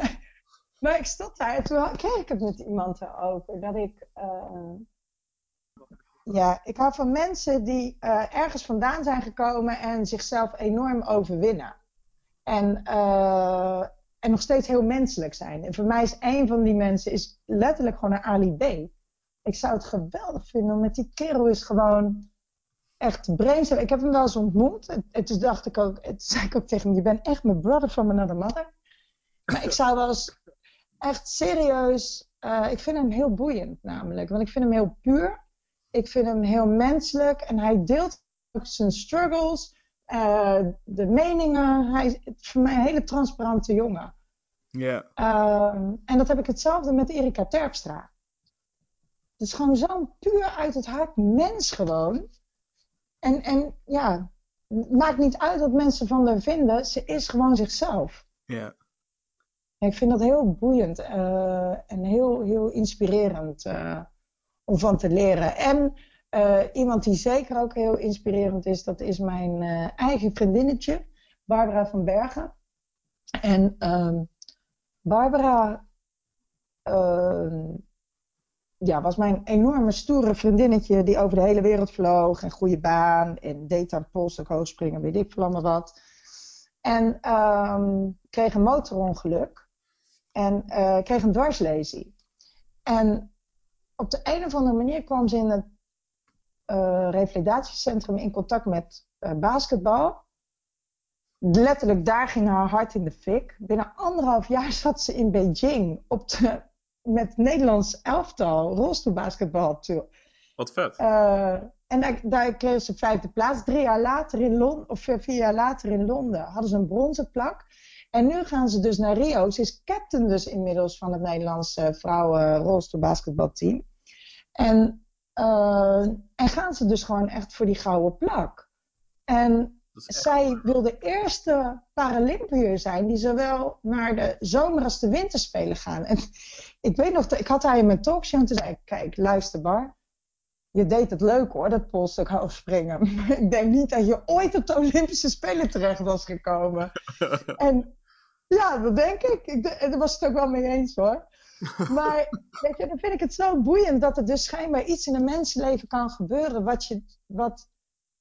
maar 0.82 0.98
ik 0.98 1.06
stond 1.06 1.36
daar 1.36 1.56
en 1.56 1.62
toen 1.62 1.96
kreeg 1.96 2.16
ik 2.16 2.28
het 2.28 2.40
met 2.40 2.58
iemand 2.58 3.00
erover. 3.00 3.60
Dat 3.60 3.76
ik... 3.76 4.06
eh, 4.14 4.74
ja, 6.32 6.60
ik 6.64 6.76
hou 6.76 6.94
van 6.94 7.12
mensen 7.12 7.64
die 7.64 7.96
eh, 8.00 8.34
ergens 8.34 8.64
vandaan 8.64 9.04
zijn 9.04 9.22
gekomen 9.22 9.78
en 9.78 10.06
zichzelf 10.06 10.58
enorm 10.60 11.02
overwinnen. 11.02 11.76
En, 12.42 12.82
eh, 12.84 13.80
en 14.18 14.30
nog 14.30 14.40
steeds 14.40 14.66
heel 14.66 14.82
menselijk 14.82 15.34
zijn. 15.34 15.64
En 15.64 15.74
voor 15.74 15.84
mij 15.84 16.02
is 16.02 16.16
een 16.20 16.46
van 16.48 16.62
die 16.62 16.74
mensen 16.74 17.12
is 17.12 17.42
letterlijk 17.44 17.98
gewoon 17.98 18.14
een 18.14 18.22
Ali 18.22 18.56
B. 18.56 18.62
Ik 19.42 19.54
zou 19.54 19.74
het 19.74 19.84
geweldig 19.84 20.48
vinden, 20.48 20.80
want 20.80 20.94
die 20.94 21.10
kerel 21.14 21.46
is 21.48 21.62
gewoon 21.62 22.30
echt 22.98 23.36
brainzel. 23.36 23.78
Ik 23.78 23.88
heb 23.88 24.00
hem 24.00 24.10
wel 24.10 24.22
eens 24.22 24.36
ontmoet. 24.36 24.88
En, 24.88 25.08
en 25.10 25.24
toen 25.24 25.38
dacht 25.38 25.66
ik 25.66 25.78
ook, 25.78 25.98
toen 25.98 26.14
zei 26.16 26.44
ik 26.44 26.56
ook 26.56 26.66
tegen 26.66 26.86
hem, 26.86 26.96
je 26.96 27.02
bent 27.02 27.26
echt 27.26 27.42
mijn 27.42 27.60
brother 27.60 27.88
from 27.88 28.10
another 28.10 28.36
mother. 28.36 28.74
Maar 29.44 29.64
ik 29.64 29.70
zou 29.70 29.96
wel 29.96 30.08
eens 30.08 30.40
echt 30.98 31.28
serieus, 31.28 32.30
eh, 32.38 32.70
ik 32.70 32.78
vind 32.78 32.96
hem 32.96 33.10
heel 33.10 33.34
boeiend 33.34 33.82
namelijk. 33.82 34.28
Want 34.28 34.42
ik 34.42 34.48
vind 34.48 34.64
hem 34.64 34.72
heel 34.72 34.96
puur. 35.02 35.46
Ik 35.90 36.08
vind 36.08 36.26
hem 36.26 36.42
heel 36.42 36.66
menselijk. 36.66 37.40
En 37.40 37.58
hij 37.58 37.84
deelt 37.84 38.22
ook 38.52 38.66
zijn 38.66 38.90
struggles, 38.90 39.76
eh, 40.04 40.60
de 40.84 41.06
meningen. 41.06 41.94
Hij 41.94 42.06
is 42.06 42.48
voor 42.50 42.62
mij 42.62 42.74
een 42.74 42.80
hele 42.80 43.04
transparante 43.04 43.74
jongen. 43.74 44.14
Ja, 44.70 45.10
Ehm, 45.14 45.92
en 46.04 46.18
dat 46.18 46.28
heb 46.28 46.38
ik 46.38 46.46
hetzelfde 46.46 46.92
met 46.92 47.08
Erika 47.08 47.46
Terpstra. 47.46 48.10
Het 49.36 49.46
is 49.46 49.52
gewoon 49.52 49.76
zo'n 49.76 50.12
puur 50.18 50.44
uit 50.44 50.74
het 50.74 50.86
hart 50.86 51.16
mens 51.16 51.70
gewoon. 51.70 52.28
En, 53.18 53.42
en 53.42 53.74
ja, 53.84 54.30
het 54.66 54.90
maakt 54.90 55.18
niet 55.18 55.38
uit 55.38 55.60
wat 55.60 55.72
mensen 55.72 56.06
van 56.06 56.26
haar 56.26 56.40
vinden. 56.40 56.84
Ze 56.84 57.04
is 57.04 57.28
gewoon 57.28 57.56
zichzelf. 57.56 58.26
ja. 58.44 58.76
Ik 59.78 59.94
vind 59.94 60.10
dat 60.10 60.20
heel 60.20 60.52
boeiend 60.52 60.98
eh, 60.98 61.90
en 61.92 62.04
heel, 62.04 62.42
heel 62.42 62.68
inspirerend 62.70 63.64
eh, 63.64 64.00
om 64.64 64.78
van 64.78 64.96
te 64.96 65.08
leren. 65.08 65.56
En 65.56 65.94
eh, 66.28 66.64
iemand 66.72 67.02
die 67.04 67.14
zeker 67.14 67.60
ook 67.60 67.74
heel 67.74 67.96
inspirerend 67.96 68.66
is, 68.66 68.84
dat 68.84 69.00
is 69.00 69.18
mijn 69.18 69.62
eigen 69.96 70.34
vriendinnetje, 70.34 71.06
Barbara 71.44 71.86
van 71.86 72.04
Bergen. 72.04 72.54
En 73.40 73.74
ehm, 73.78 74.22
Barbara 75.00 75.86
ehm, 76.82 77.74
ja, 78.78 79.00
was 79.00 79.16
mijn 79.16 79.40
enorme 79.44 79.92
stoere 79.92 80.34
vriendinnetje 80.34 81.02
die 81.02 81.18
over 81.18 81.36
de 81.36 81.44
hele 81.44 81.60
wereld 81.60 81.90
vloog 81.90 82.42
en 82.42 82.50
goede 82.50 82.80
baan 82.80 83.36
en 83.36 83.66
deed 83.66 83.92
aan 83.92 84.08
polstok 84.10 84.48
hoogspringen, 84.48 85.00
weet 85.00 85.16
ik 85.16 85.32
veel 85.32 85.60
wat. 85.60 86.00
En 86.80 87.20
ehm, 87.20 88.10
kreeg 88.30 88.54
een 88.54 88.62
motorongeluk 88.62 89.68
en 90.32 90.62
eh, 90.66 91.02
kreeg 91.02 91.22
een 91.22 91.32
dwarslesie. 91.32 92.16
En 92.82 93.32
op 93.96 94.10
de 94.10 94.20
een 94.22 94.44
of 94.44 94.54
andere 94.54 94.76
manier 94.76 95.04
kwam 95.04 95.28
ze 95.28 95.36
in 95.36 95.50
het 95.50 95.66
eh, 96.64 97.08
revalidatiecentrum 97.10 98.16
in 98.16 98.30
contact 98.30 98.64
met 98.64 99.06
eh, 99.18 99.32
basketbal. 99.32 100.26
Letterlijk, 101.38 102.04
daar 102.04 102.28
ging 102.28 102.48
haar 102.48 102.68
hart 102.68 102.94
in 102.94 103.04
de 103.04 103.10
fik. 103.10 103.56
Binnen 103.58 103.92
anderhalf 103.94 104.48
jaar 104.48 104.72
zat 104.82 105.00
ze 105.00 105.14
in 105.14 105.30
Beijing 105.30 106.04
op 106.08 106.28
de, 106.28 106.62
met 107.08 107.36
Nederlands 107.36 108.00
elftal 108.02 108.74
rolstoelbasketbal. 108.76 109.78
toe. 109.80 110.06
Wat 110.56 110.72
vet. 110.72 110.96
Eh, 110.96 111.52
en 111.86 112.00
daar, 112.00 112.20
daar 112.22 112.56
kreeg 112.56 112.82
ze 112.82 112.94
vijfde 112.94 113.28
plaats. 113.28 113.64
Drie 113.64 113.82
jaar 113.82 114.00
later 114.00 114.40
in 114.40 114.56
Londen, 114.56 114.88
of 114.88 115.00
vier 115.00 115.36
jaar 115.36 115.54
later 115.54 115.90
in 115.90 116.06
Londen, 116.06 116.40
hadden 116.40 116.70
ze 116.70 116.76
een 116.76 116.86
bronzen 116.86 117.30
plak. 117.30 117.66
En 118.10 118.26
nu 118.26 118.44
gaan 118.44 118.68
ze 118.68 118.80
dus 118.80 118.98
naar 118.98 119.18
Rio. 119.18 119.50
Ze 119.50 119.60
is 119.60 119.82
captain 119.84 120.28
dus 120.28 120.46
inmiddels 120.46 120.98
van 120.98 121.12
het 121.12 121.20
Nederlandse 121.20 121.94
vrouwen 121.94 122.56
rolstoelbasketbalteam. 122.56 123.86
En, 124.52 125.06
eh, 125.32 126.06
en 126.34 126.48
gaan 126.48 126.74
ze 126.74 126.86
dus 126.86 127.02
gewoon 127.02 127.28
echt 127.28 127.54
voor 127.54 127.66
die 127.66 127.74
gouden 127.74 128.16
plak. 128.16 128.70
En 129.24 129.77
echt 130.06 130.22
zij 130.22 130.60
wil 130.62 130.82
de 130.82 130.98
eerste 130.98 131.82
Paralympiër 131.92 132.78
zijn 132.78 133.06
die 133.06 133.16
zowel 133.16 133.78
naar 133.82 134.16
de 134.16 134.36
zomer- 134.38 134.84
als 134.84 135.00
de 135.00 135.08
winterspelen 135.08 135.76
gaan. 135.76 136.04
En 136.04 136.18
ik 136.80 136.96
weet 136.96 137.12
nog, 137.12 137.26
dat- 137.26 137.40
ik 137.40 137.46
had 137.46 137.62
haar 137.62 137.78
in 137.78 137.86
mijn 137.86 138.02
talkshow 138.02 138.40
en 138.40 138.46
toen 138.46 138.56
zei 138.56 138.70
ik, 138.70 138.78
kijk, 138.84 139.16
luister 139.16 139.60
Bar, 139.60 139.96
je 140.70 140.86
deed 140.86 141.10
het 141.10 141.20
leuk 141.20 141.52
hoor, 141.52 141.68
dat 141.68 141.90
polstuk 141.90 142.28
hoogspringen. 142.28 143.14
Maar 143.14 143.38
ik 143.38 143.50
denk 143.50 143.70
niet 143.70 143.90
dat 143.90 144.06
je 144.06 144.22
ooit 144.26 144.54
op 144.54 144.66
de 144.66 144.76
Olympische 144.76 145.28
Spelen 145.28 145.70
terecht 145.70 146.00
was 146.00 146.24
gekomen. 146.24 146.92
en 147.56 147.96
ja, 148.46 148.78
dat 148.78 148.96
denk 148.96 149.22
ik. 149.22 149.46
ik 149.46 149.62
daar 149.62 149.98
was 149.98 150.12
het 150.12 150.28
ook 150.28 150.34
wel 150.34 150.46
mee 150.48 150.62
eens 150.64 150.94
hoor. 150.94 151.26
Maar 151.90 152.26
weet 152.60 152.76
je, 152.76 152.86
dan 152.86 152.98
vind 152.98 153.12
ik 153.12 153.20
het 153.20 153.34
zo 153.34 153.62
boeiend 153.62 154.00
dat 154.00 154.16
er 154.16 154.26
dus 154.26 154.44
schijnbaar 154.44 154.84
iets 154.84 155.06
in 155.06 155.14
een 155.14 155.24
mensenleven 155.24 155.88
kan 155.88 156.10
gebeuren 156.10 156.64
wat, 156.64 156.84
je, 156.86 157.02
wat 157.26 157.68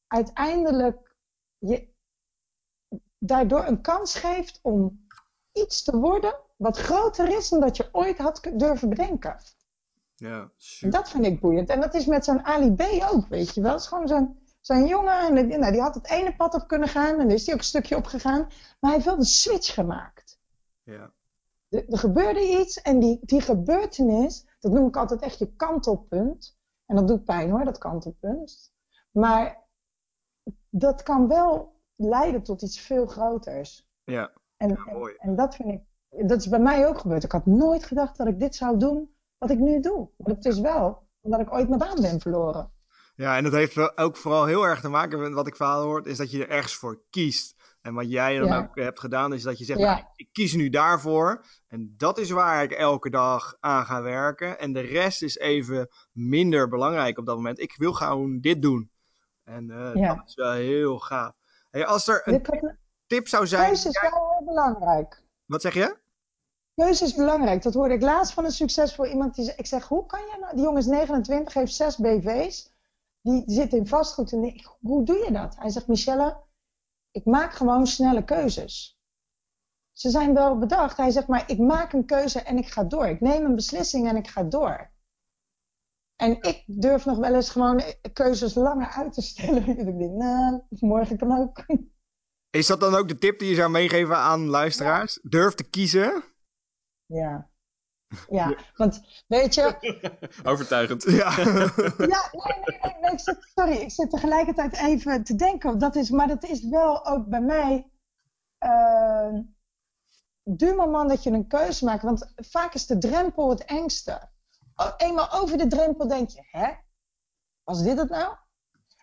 uiteindelijk 0.07 1.06
je 1.57 1.87
daardoor 3.17 3.65
een 3.65 3.81
kans 3.81 4.15
geeft 4.15 4.59
om 4.61 5.07
iets 5.51 5.83
te 5.83 5.97
worden 5.97 6.35
wat 6.55 6.77
groter 6.77 7.37
is 7.37 7.49
dan 7.49 7.59
dat 7.59 7.77
je 7.77 7.89
ooit 7.91 8.17
had 8.17 8.49
durven 8.53 8.89
bedenken. 8.89 9.37
Ja, 10.15 10.51
super. 10.57 10.91
dat 10.91 11.09
vind 11.09 11.25
ik 11.25 11.39
boeiend. 11.39 11.69
En 11.69 11.81
dat 11.81 11.93
is 11.93 12.05
met 12.05 12.25
zo'n 12.25 12.45
Ali 12.45 12.73
B 12.73 12.81
ook, 13.11 13.27
weet 13.27 13.53
je 13.53 13.61
wel. 13.61 13.71
Het 13.71 13.81
is 13.81 13.87
gewoon 13.87 14.07
zo'n 14.07 14.37
zo'n 14.61 14.87
jongen, 14.87 15.37
en 15.37 15.47
die, 15.47 15.57
nou, 15.57 15.71
die 15.71 15.81
had 15.81 15.95
het 15.95 16.09
ene 16.09 16.35
pad 16.35 16.53
op 16.53 16.67
kunnen 16.67 16.87
gaan 16.87 17.19
en 17.19 17.31
is 17.31 17.45
hij 17.45 17.53
ook 17.53 17.59
een 17.59 17.65
stukje 17.65 17.95
op 17.95 18.05
gegaan. 18.05 18.39
Maar 18.39 18.77
hij 18.79 18.91
heeft 18.91 19.05
wel 19.05 19.17
de 19.17 19.25
switch 19.25 19.73
gemaakt. 19.73 20.39
Ja. 20.83 21.13
Er, 21.69 21.89
er 21.89 21.97
gebeurde 21.97 22.59
iets 22.59 22.81
en 22.81 22.99
die, 22.99 23.19
die 23.21 23.41
gebeurtenis, 23.41 24.45
dat 24.59 24.71
noem 24.71 24.87
ik 24.87 24.97
altijd 24.97 25.21
echt 25.21 25.39
je 25.39 25.55
kantelpunt. 25.55 26.57
En 26.85 26.95
dat 26.95 27.07
doet 27.07 27.23
pijn 27.23 27.49
hoor, 27.49 27.65
dat 27.65 27.77
kantelpunt. 27.77 28.73
Maar 29.11 29.66
dat 30.79 31.03
kan 31.03 31.27
wel 31.27 31.73
leiden 31.95 32.43
tot 32.43 32.61
iets 32.61 32.79
veel 32.79 33.05
groters. 33.05 33.85
Ja, 34.03 34.31
En, 34.57 34.69
Ja, 34.69 34.93
mooi. 34.93 35.13
en, 35.17 35.29
en 35.29 35.35
dat 35.35 35.55
vind 35.55 35.69
ik, 35.69 35.81
dat 36.27 36.39
is 36.39 36.49
bij 36.49 36.59
mij 36.59 36.87
ook 36.87 36.97
gebeurd. 36.99 37.23
Ik 37.23 37.31
had 37.31 37.45
nooit 37.45 37.83
gedacht 37.83 38.17
dat 38.17 38.27
ik 38.27 38.39
dit 38.39 38.55
zou 38.55 38.77
doen 38.79 39.09
wat 39.37 39.49
ik 39.49 39.59
nu 39.59 39.79
doe. 39.79 40.09
Maar 40.17 40.35
het 40.35 40.45
is 40.45 40.59
wel 40.59 41.07
omdat 41.21 41.39
ik 41.39 41.53
ooit 41.53 41.67
mijn 41.67 41.79
baan 41.79 42.01
ben 42.01 42.19
verloren. 42.19 42.71
Ja, 43.15 43.37
en 43.37 43.43
dat 43.43 43.53
heeft 43.53 43.97
ook 43.97 44.17
vooral 44.17 44.45
heel 44.45 44.63
erg 44.63 44.81
te 44.81 44.89
maken 44.89 45.19
met 45.19 45.33
wat 45.33 45.47
ik 45.47 45.55
verhaal 45.55 45.83
hoort, 45.83 46.05
is 46.05 46.17
dat 46.17 46.31
je 46.31 46.41
er 46.45 46.49
ergens 46.49 46.75
voor 46.75 47.01
kiest. 47.09 47.55
En 47.81 47.93
wat 47.93 48.09
jij 48.11 48.37
dan 48.37 48.47
Ja. 48.47 48.57
ook 48.59 48.75
hebt 48.75 48.99
gedaan, 48.99 49.33
is 49.33 49.43
dat 49.43 49.57
je 49.57 49.65
zegt, 49.65 49.79
Ja. 49.79 49.93
nou, 49.93 50.05
ik 50.15 50.29
kies 50.31 50.53
nu 50.53 50.69
daarvoor. 50.69 51.45
En 51.67 51.93
dat 51.97 52.17
is 52.17 52.29
waar 52.29 52.63
ik 52.63 52.71
elke 52.71 53.09
dag 53.09 53.55
aan 53.59 53.85
ga 53.85 54.01
werken. 54.01 54.59
En 54.59 54.73
de 54.73 54.79
rest 54.79 55.21
is 55.23 55.37
even 55.37 55.89
minder 56.11 56.67
belangrijk 56.69 57.17
op 57.17 57.25
dat 57.25 57.35
moment. 57.35 57.59
Ik 57.59 57.75
wil 57.77 57.93
gewoon 57.93 58.39
dit 58.39 58.61
doen. 58.61 58.91
En 59.47 59.71
eh, 59.71 59.95
Ja. 59.95 60.15
dat 60.15 60.27
is 60.27 60.35
wel 60.35 60.51
heel 60.51 60.99
gaaf. 60.99 61.33
Hey, 61.69 61.85
als 61.85 62.07
er 62.07 62.21
een 62.25 62.77
tip 63.07 63.27
zou 63.27 63.47
zijn... 63.47 63.65
Keuze 63.65 63.89
is 63.89 64.01
wel 64.01 64.11
heel 64.11 64.45
belangrijk. 64.45 65.23
Wat 65.45 65.61
zeg 65.61 65.73
je? 65.73 65.97
Keuze 66.75 67.03
is 67.03 67.13
belangrijk. 67.13 67.61
Dat 67.63 67.73
hoorde 67.73 67.93
ik 67.93 68.01
laatst 68.01 68.33
van 68.33 68.45
een 68.45 68.51
succesvol 68.51 69.05
iemand. 69.05 69.35
Die, 69.35 69.53
ik 69.55 69.65
zeg, 69.65 69.87
hoe 69.87 70.05
kan 70.05 70.19
je 70.19 70.37
nou... 70.39 70.55
Die 70.55 70.63
jongen 70.63 70.79
is 70.79 70.85
29, 70.85 71.53
heeft 71.53 71.73
zes 71.73 71.97
BV's. 71.97 72.71
Die 73.21 73.43
zit 73.45 73.73
in 73.73 73.87
vastgoed. 73.87 74.31
En 74.31 74.43
ik, 74.43 74.67
hoe 74.79 75.03
doe 75.03 75.17
je 75.17 75.31
dat? 75.31 75.55
Hij 75.59 75.69
zegt, 75.69 75.87
Michelle, 75.87 76.37
ik 77.11 77.25
maak 77.25 77.53
gewoon 77.53 77.87
snelle 77.87 78.23
keuzes. 78.23 78.99
Ze 79.91 80.09
zijn 80.09 80.33
wel 80.33 80.57
bedacht. 80.57 80.97
Hij 80.97 81.11
zegt, 81.11 81.27
maar 81.27 81.43
ik 81.49 81.59
maak 81.59 81.93
een 81.93 82.05
keuze 82.05 82.41
en 82.41 82.57
ik 82.57 82.67
ga 82.67 82.83
door. 82.83 83.07
Ik 83.07 83.21
neem 83.21 83.45
een 83.45 83.55
beslissing 83.55 84.07
en 84.07 84.15
ik 84.15 84.27
ga 84.27 84.43
door. 84.43 84.89
En 86.17 86.41
ik 86.41 86.63
durf 86.65 87.05
nog 87.05 87.17
wel 87.17 87.35
eens 87.35 87.49
gewoon 87.49 87.81
keuzes 88.13 88.55
langer 88.55 88.87
uit 88.87 89.13
te 89.13 89.21
stellen. 89.21 89.67
ik 89.87 89.97
denk, 89.97 90.11
nou, 90.11 90.61
morgen 90.69 91.17
kan 91.17 91.39
ook. 91.39 91.65
Is 92.49 92.67
dat 92.67 92.79
dan 92.79 92.95
ook 92.95 93.07
de 93.07 93.17
tip 93.17 93.39
die 93.39 93.49
je 93.49 93.55
zou 93.55 93.69
meegeven 93.69 94.17
aan 94.17 94.47
luisteraars? 94.47 95.19
Durf 95.21 95.53
te 95.53 95.69
kiezen. 95.69 96.23
Ja. 97.05 97.49
Ja, 98.29 98.57
want 98.75 99.23
weet 99.27 99.55
je, 99.55 99.75
Overtuigend. 100.43 101.03
Ja. 101.21 101.29
Ja, 101.37 102.29
nee, 102.31 102.59
nee, 102.65 102.79
nee, 102.81 102.95
nee, 103.01 103.11
ik 103.11 103.19
zit, 103.19 103.51
sorry, 103.55 103.75
ik 103.75 103.91
zit 103.91 104.09
tegelijkertijd 104.09 104.77
even 104.77 105.23
te 105.23 105.35
denken. 105.35 105.77
Dat 105.77 105.95
is, 105.95 106.09
maar 106.09 106.27
dat 106.27 106.43
is 106.43 106.63
wel 106.63 107.05
ook 107.05 107.27
bij 107.27 107.41
mij 107.41 107.91
uh, 108.65 109.39
duur 110.43 110.75
moment 110.75 111.09
dat 111.09 111.23
je 111.23 111.29
een 111.29 111.47
keuze 111.47 111.85
maakt. 111.85 112.03
Want 112.03 112.31
vaak 112.35 112.73
is 112.73 112.85
de 112.85 112.97
drempel 112.97 113.49
het 113.49 113.65
engste. 113.65 114.29
Eenmaal 114.97 115.31
over 115.31 115.57
de 115.57 115.67
drempel 115.67 116.07
denk 116.07 116.29
je, 116.29 116.47
hè? 116.51 116.73
Was 117.63 117.83
dit 117.83 117.97
het 117.97 118.09
nou? 118.09 118.35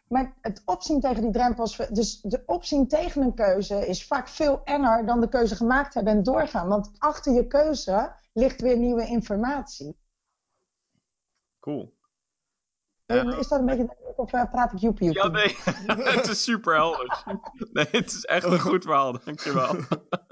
Maar 0.08 0.36
het 0.40 0.62
opzien 0.64 1.00
tegen 1.00 1.22
die 1.22 1.30
drempels, 1.30 1.76
dus 1.76 2.20
de 2.20 2.42
opzien 2.46 2.88
tegen 2.88 3.22
een 3.22 3.34
keuze 3.34 3.86
is 3.86 4.06
vaak 4.06 4.28
veel 4.28 4.64
enger 4.64 5.06
dan 5.06 5.20
de 5.20 5.28
keuze 5.28 5.56
gemaakt 5.56 5.94
hebben 5.94 6.12
en 6.12 6.22
doorgaan. 6.22 6.68
Want 6.68 6.90
achter 6.98 7.32
je 7.32 7.46
keuze 7.46 8.12
ligt 8.32 8.60
weer 8.60 8.78
nieuwe 8.78 9.06
informatie. 9.06 9.98
Cool. 11.60 11.93
Is 13.06 13.48
dat 13.48 13.58
een 13.58 13.66
beetje, 13.66 13.96
of 14.16 14.32
uh, 14.32 14.50
praat 14.50 14.72
ik 14.72 14.78
joepie 14.78 15.12
Ja, 15.12 15.28
nee, 15.28 15.56
het 16.16 16.28
is 16.28 16.42
super 16.42 16.74
helder. 16.74 17.24
Nee, 17.72 17.86
het 17.90 18.12
is 18.12 18.24
echt 18.24 18.44
een 18.44 18.60
goed 18.60 18.82
verhaal, 18.82 19.18
dankjewel. 19.24 19.76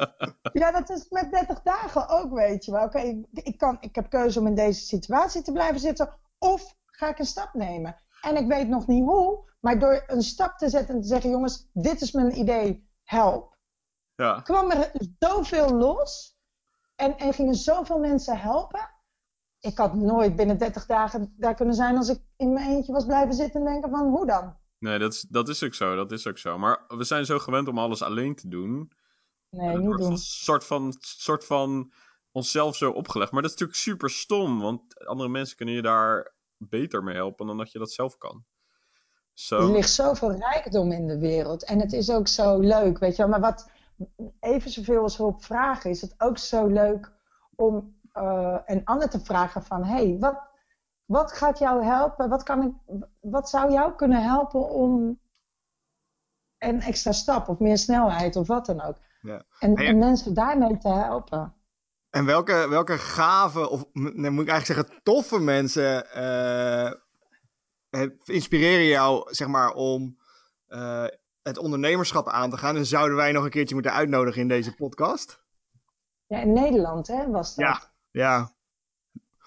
ja, 0.53 0.71
dat 0.71 0.91
is 0.91 1.07
met 1.09 1.31
30 1.31 1.63
dagen 1.63 2.09
ook, 2.09 2.33
weet 2.33 2.65
je 2.65 2.73
wel. 2.73 2.85
Oké, 2.85 2.99
ik, 2.99 3.27
ik, 3.33 3.59
kan, 3.59 3.77
ik 3.81 3.95
heb 3.95 4.11
keuze 4.11 4.41
om 4.41 4.47
in 4.47 4.55
deze 4.55 4.81
situatie 4.81 5.43
te 5.43 5.53
blijven 5.53 5.81
zitten, 5.81 6.19
of 6.39 6.77
ga 6.87 7.09
ik 7.09 7.19
een 7.19 7.27
stap 7.27 7.55
nemen. 7.55 7.97
En 8.21 8.37
ik 8.37 8.47
weet 8.47 8.69
nog 8.69 8.87
niet 8.87 9.05
hoe, 9.05 9.51
maar 9.61 9.79
door 9.79 10.05
een 10.07 10.23
stap 10.23 10.59
te 10.59 10.69
zetten 10.69 10.95
en 10.95 11.01
te 11.01 11.09
zeggen: 11.09 11.31
jongens, 11.31 11.69
dit 11.73 12.01
is 12.01 12.13
mijn 12.13 12.39
idee, 12.39 12.89
help. 13.05 13.57
Ja. 14.15 14.41
kwam 14.41 14.71
er 14.71 14.91
zoveel 15.19 15.75
los 15.75 16.37
en, 16.95 17.19
en 17.19 17.35
gingen 17.35 17.55
zoveel 17.55 17.99
mensen 17.99 18.39
helpen. 18.39 18.91
Ik 19.63 19.79
had 19.79 19.95
nooit 19.95 20.37
binnen 20.37 20.59
30 20.59 20.87
dagen 20.87 21.35
daar 21.37 21.55
kunnen 21.55 21.75
zijn 21.75 21.97
als 21.97 22.09
ik 22.09 22.21
in 22.37 22.53
mijn 22.53 22.71
eentje 22.71 22.93
was 22.93 23.05
blijven 23.05 23.35
zitten 23.35 23.61
en 23.61 23.73
denken: 23.73 23.91
van 23.91 24.09
hoe 24.09 24.27
dan? 24.27 24.57
Nee, 24.79 24.99
dat 24.99 25.13
is, 25.13 25.21
dat 25.21 25.49
is 25.49 25.63
ook 25.63 25.75
zo, 25.75 25.97
dat 25.97 26.13
is 26.13 26.27
ook 26.27 26.39
zo. 26.39 26.59
Maar 26.59 26.85
we 26.89 27.05
zijn 27.05 27.27
zo 27.27 27.39
gewend 27.39 27.69
om 27.69 27.79
alles 27.79 28.03
alleen 28.03 28.35
te 28.35 28.49
doen. 28.49 28.93
Nee, 29.51 29.77
niet 29.77 29.99
doen. 29.99 30.11
Een 30.11 30.19
soort 30.19 30.65
van, 30.65 30.95
soort 30.99 31.45
van 31.45 31.93
onszelf 32.33 32.77
zo 32.77 32.91
opgelegd. 32.91 33.33
Maar 33.33 33.43
dat 33.43 33.51
is 33.51 33.57
natuurlijk 33.57 33.79
super 33.79 34.11
stom, 34.11 34.61
want 34.61 35.07
andere 35.07 35.29
mensen 35.29 35.57
kunnen 35.57 35.75
je 35.75 35.83
daar 35.83 36.35
beter 36.57 37.03
mee 37.03 37.15
helpen 37.15 37.47
dan 37.47 37.57
dat 37.57 37.73
je 37.73 37.79
dat 37.79 37.93
zelf 37.93 38.19
kan. 38.19 38.45
So. 39.35 39.59
Er 39.59 39.73
ligt 39.73 39.91
zoveel 39.91 40.33
rijkdom 40.33 40.93
in 40.93 41.07
de 41.07 41.19
wereld 41.19 41.65
en 41.65 41.81
het 41.81 41.93
is 41.93 42.11
ook 42.11 42.29
zo 42.29 42.59
leuk, 42.59 42.99
weet 42.99 43.17
je 43.17 43.23
wel. 43.23 43.31
Maar 43.31 43.41
wat 43.41 43.71
even 44.41 44.71
zoveel 44.71 45.03
als 45.03 45.17
hulp 45.17 45.45
vragen, 45.45 45.91
is 45.91 46.01
het 46.01 46.15
ook 46.19 46.39
zo 46.39 46.67
leuk 46.67 47.13
om 47.55 48.01
uh, 48.15 48.59
een 48.65 48.85
ander 48.85 49.11
te 49.11 49.21
vragen 49.21 49.63
van... 49.63 49.85
hé, 49.85 49.95
hey, 49.95 50.17
wat, 50.19 50.43
wat 51.05 51.33
gaat 51.33 51.59
jou 51.59 51.85
helpen? 51.85 52.29
Wat, 52.29 52.43
kan 52.43 52.63
ik, 52.63 53.01
wat 53.21 53.49
zou 53.49 53.73
jou 53.73 53.95
kunnen 53.95 54.23
helpen 54.23 54.71
om 54.71 55.21
een 56.59 56.81
extra 56.81 57.13
stap 57.13 57.49
of 57.49 57.59
meer 57.59 57.79
snelheid 57.79 58.37
of 58.37 58.47
wat 58.47 58.67
dan 58.67 58.81
ook? 58.81 58.97
Ja. 59.21 59.45
En, 59.59 59.75
en 59.75 59.99
mensen 59.99 60.35
daarmee 60.35 60.79
te 60.79 60.89
helpen. 60.89 61.55
En 62.11 62.25
welke, 62.25 62.67
welke 62.69 62.99
gave, 62.99 63.69
of 63.69 63.85
nee, 63.93 64.31
moet 64.31 64.43
ik 64.43 64.51
eigenlijk 64.51 64.67
zeggen, 64.67 65.03
toffe 65.03 65.39
mensen 65.39 66.07
uh, 66.17 66.93
inspireren 68.25 68.87
jou, 68.87 69.35
zeg 69.35 69.49
maar, 69.49 69.73
om 69.73 70.19
uh, 70.69 71.07
het 71.43 71.59
ondernemerschap 71.59 72.29
aan 72.29 72.51
te 72.51 72.57
gaan? 72.57 72.77
En 72.77 72.87
zouden 72.87 73.17
wij 73.17 73.33
nog 73.33 73.45
een 73.45 73.51
keertje 73.51 73.75
moeten 73.75 73.93
uitnodigen 73.93 74.41
in 74.41 74.49
deze 74.49 74.75
podcast? 74.75 75.43
Ja, 76.27 76.39
in 76.39 76.53
Nederland, 76.53 77.07
hè, 77.07 77.31
was 77.31 77.55
dat? 77.55 77.67
Ja, 77.67 77.92
ja. 78.13 78.53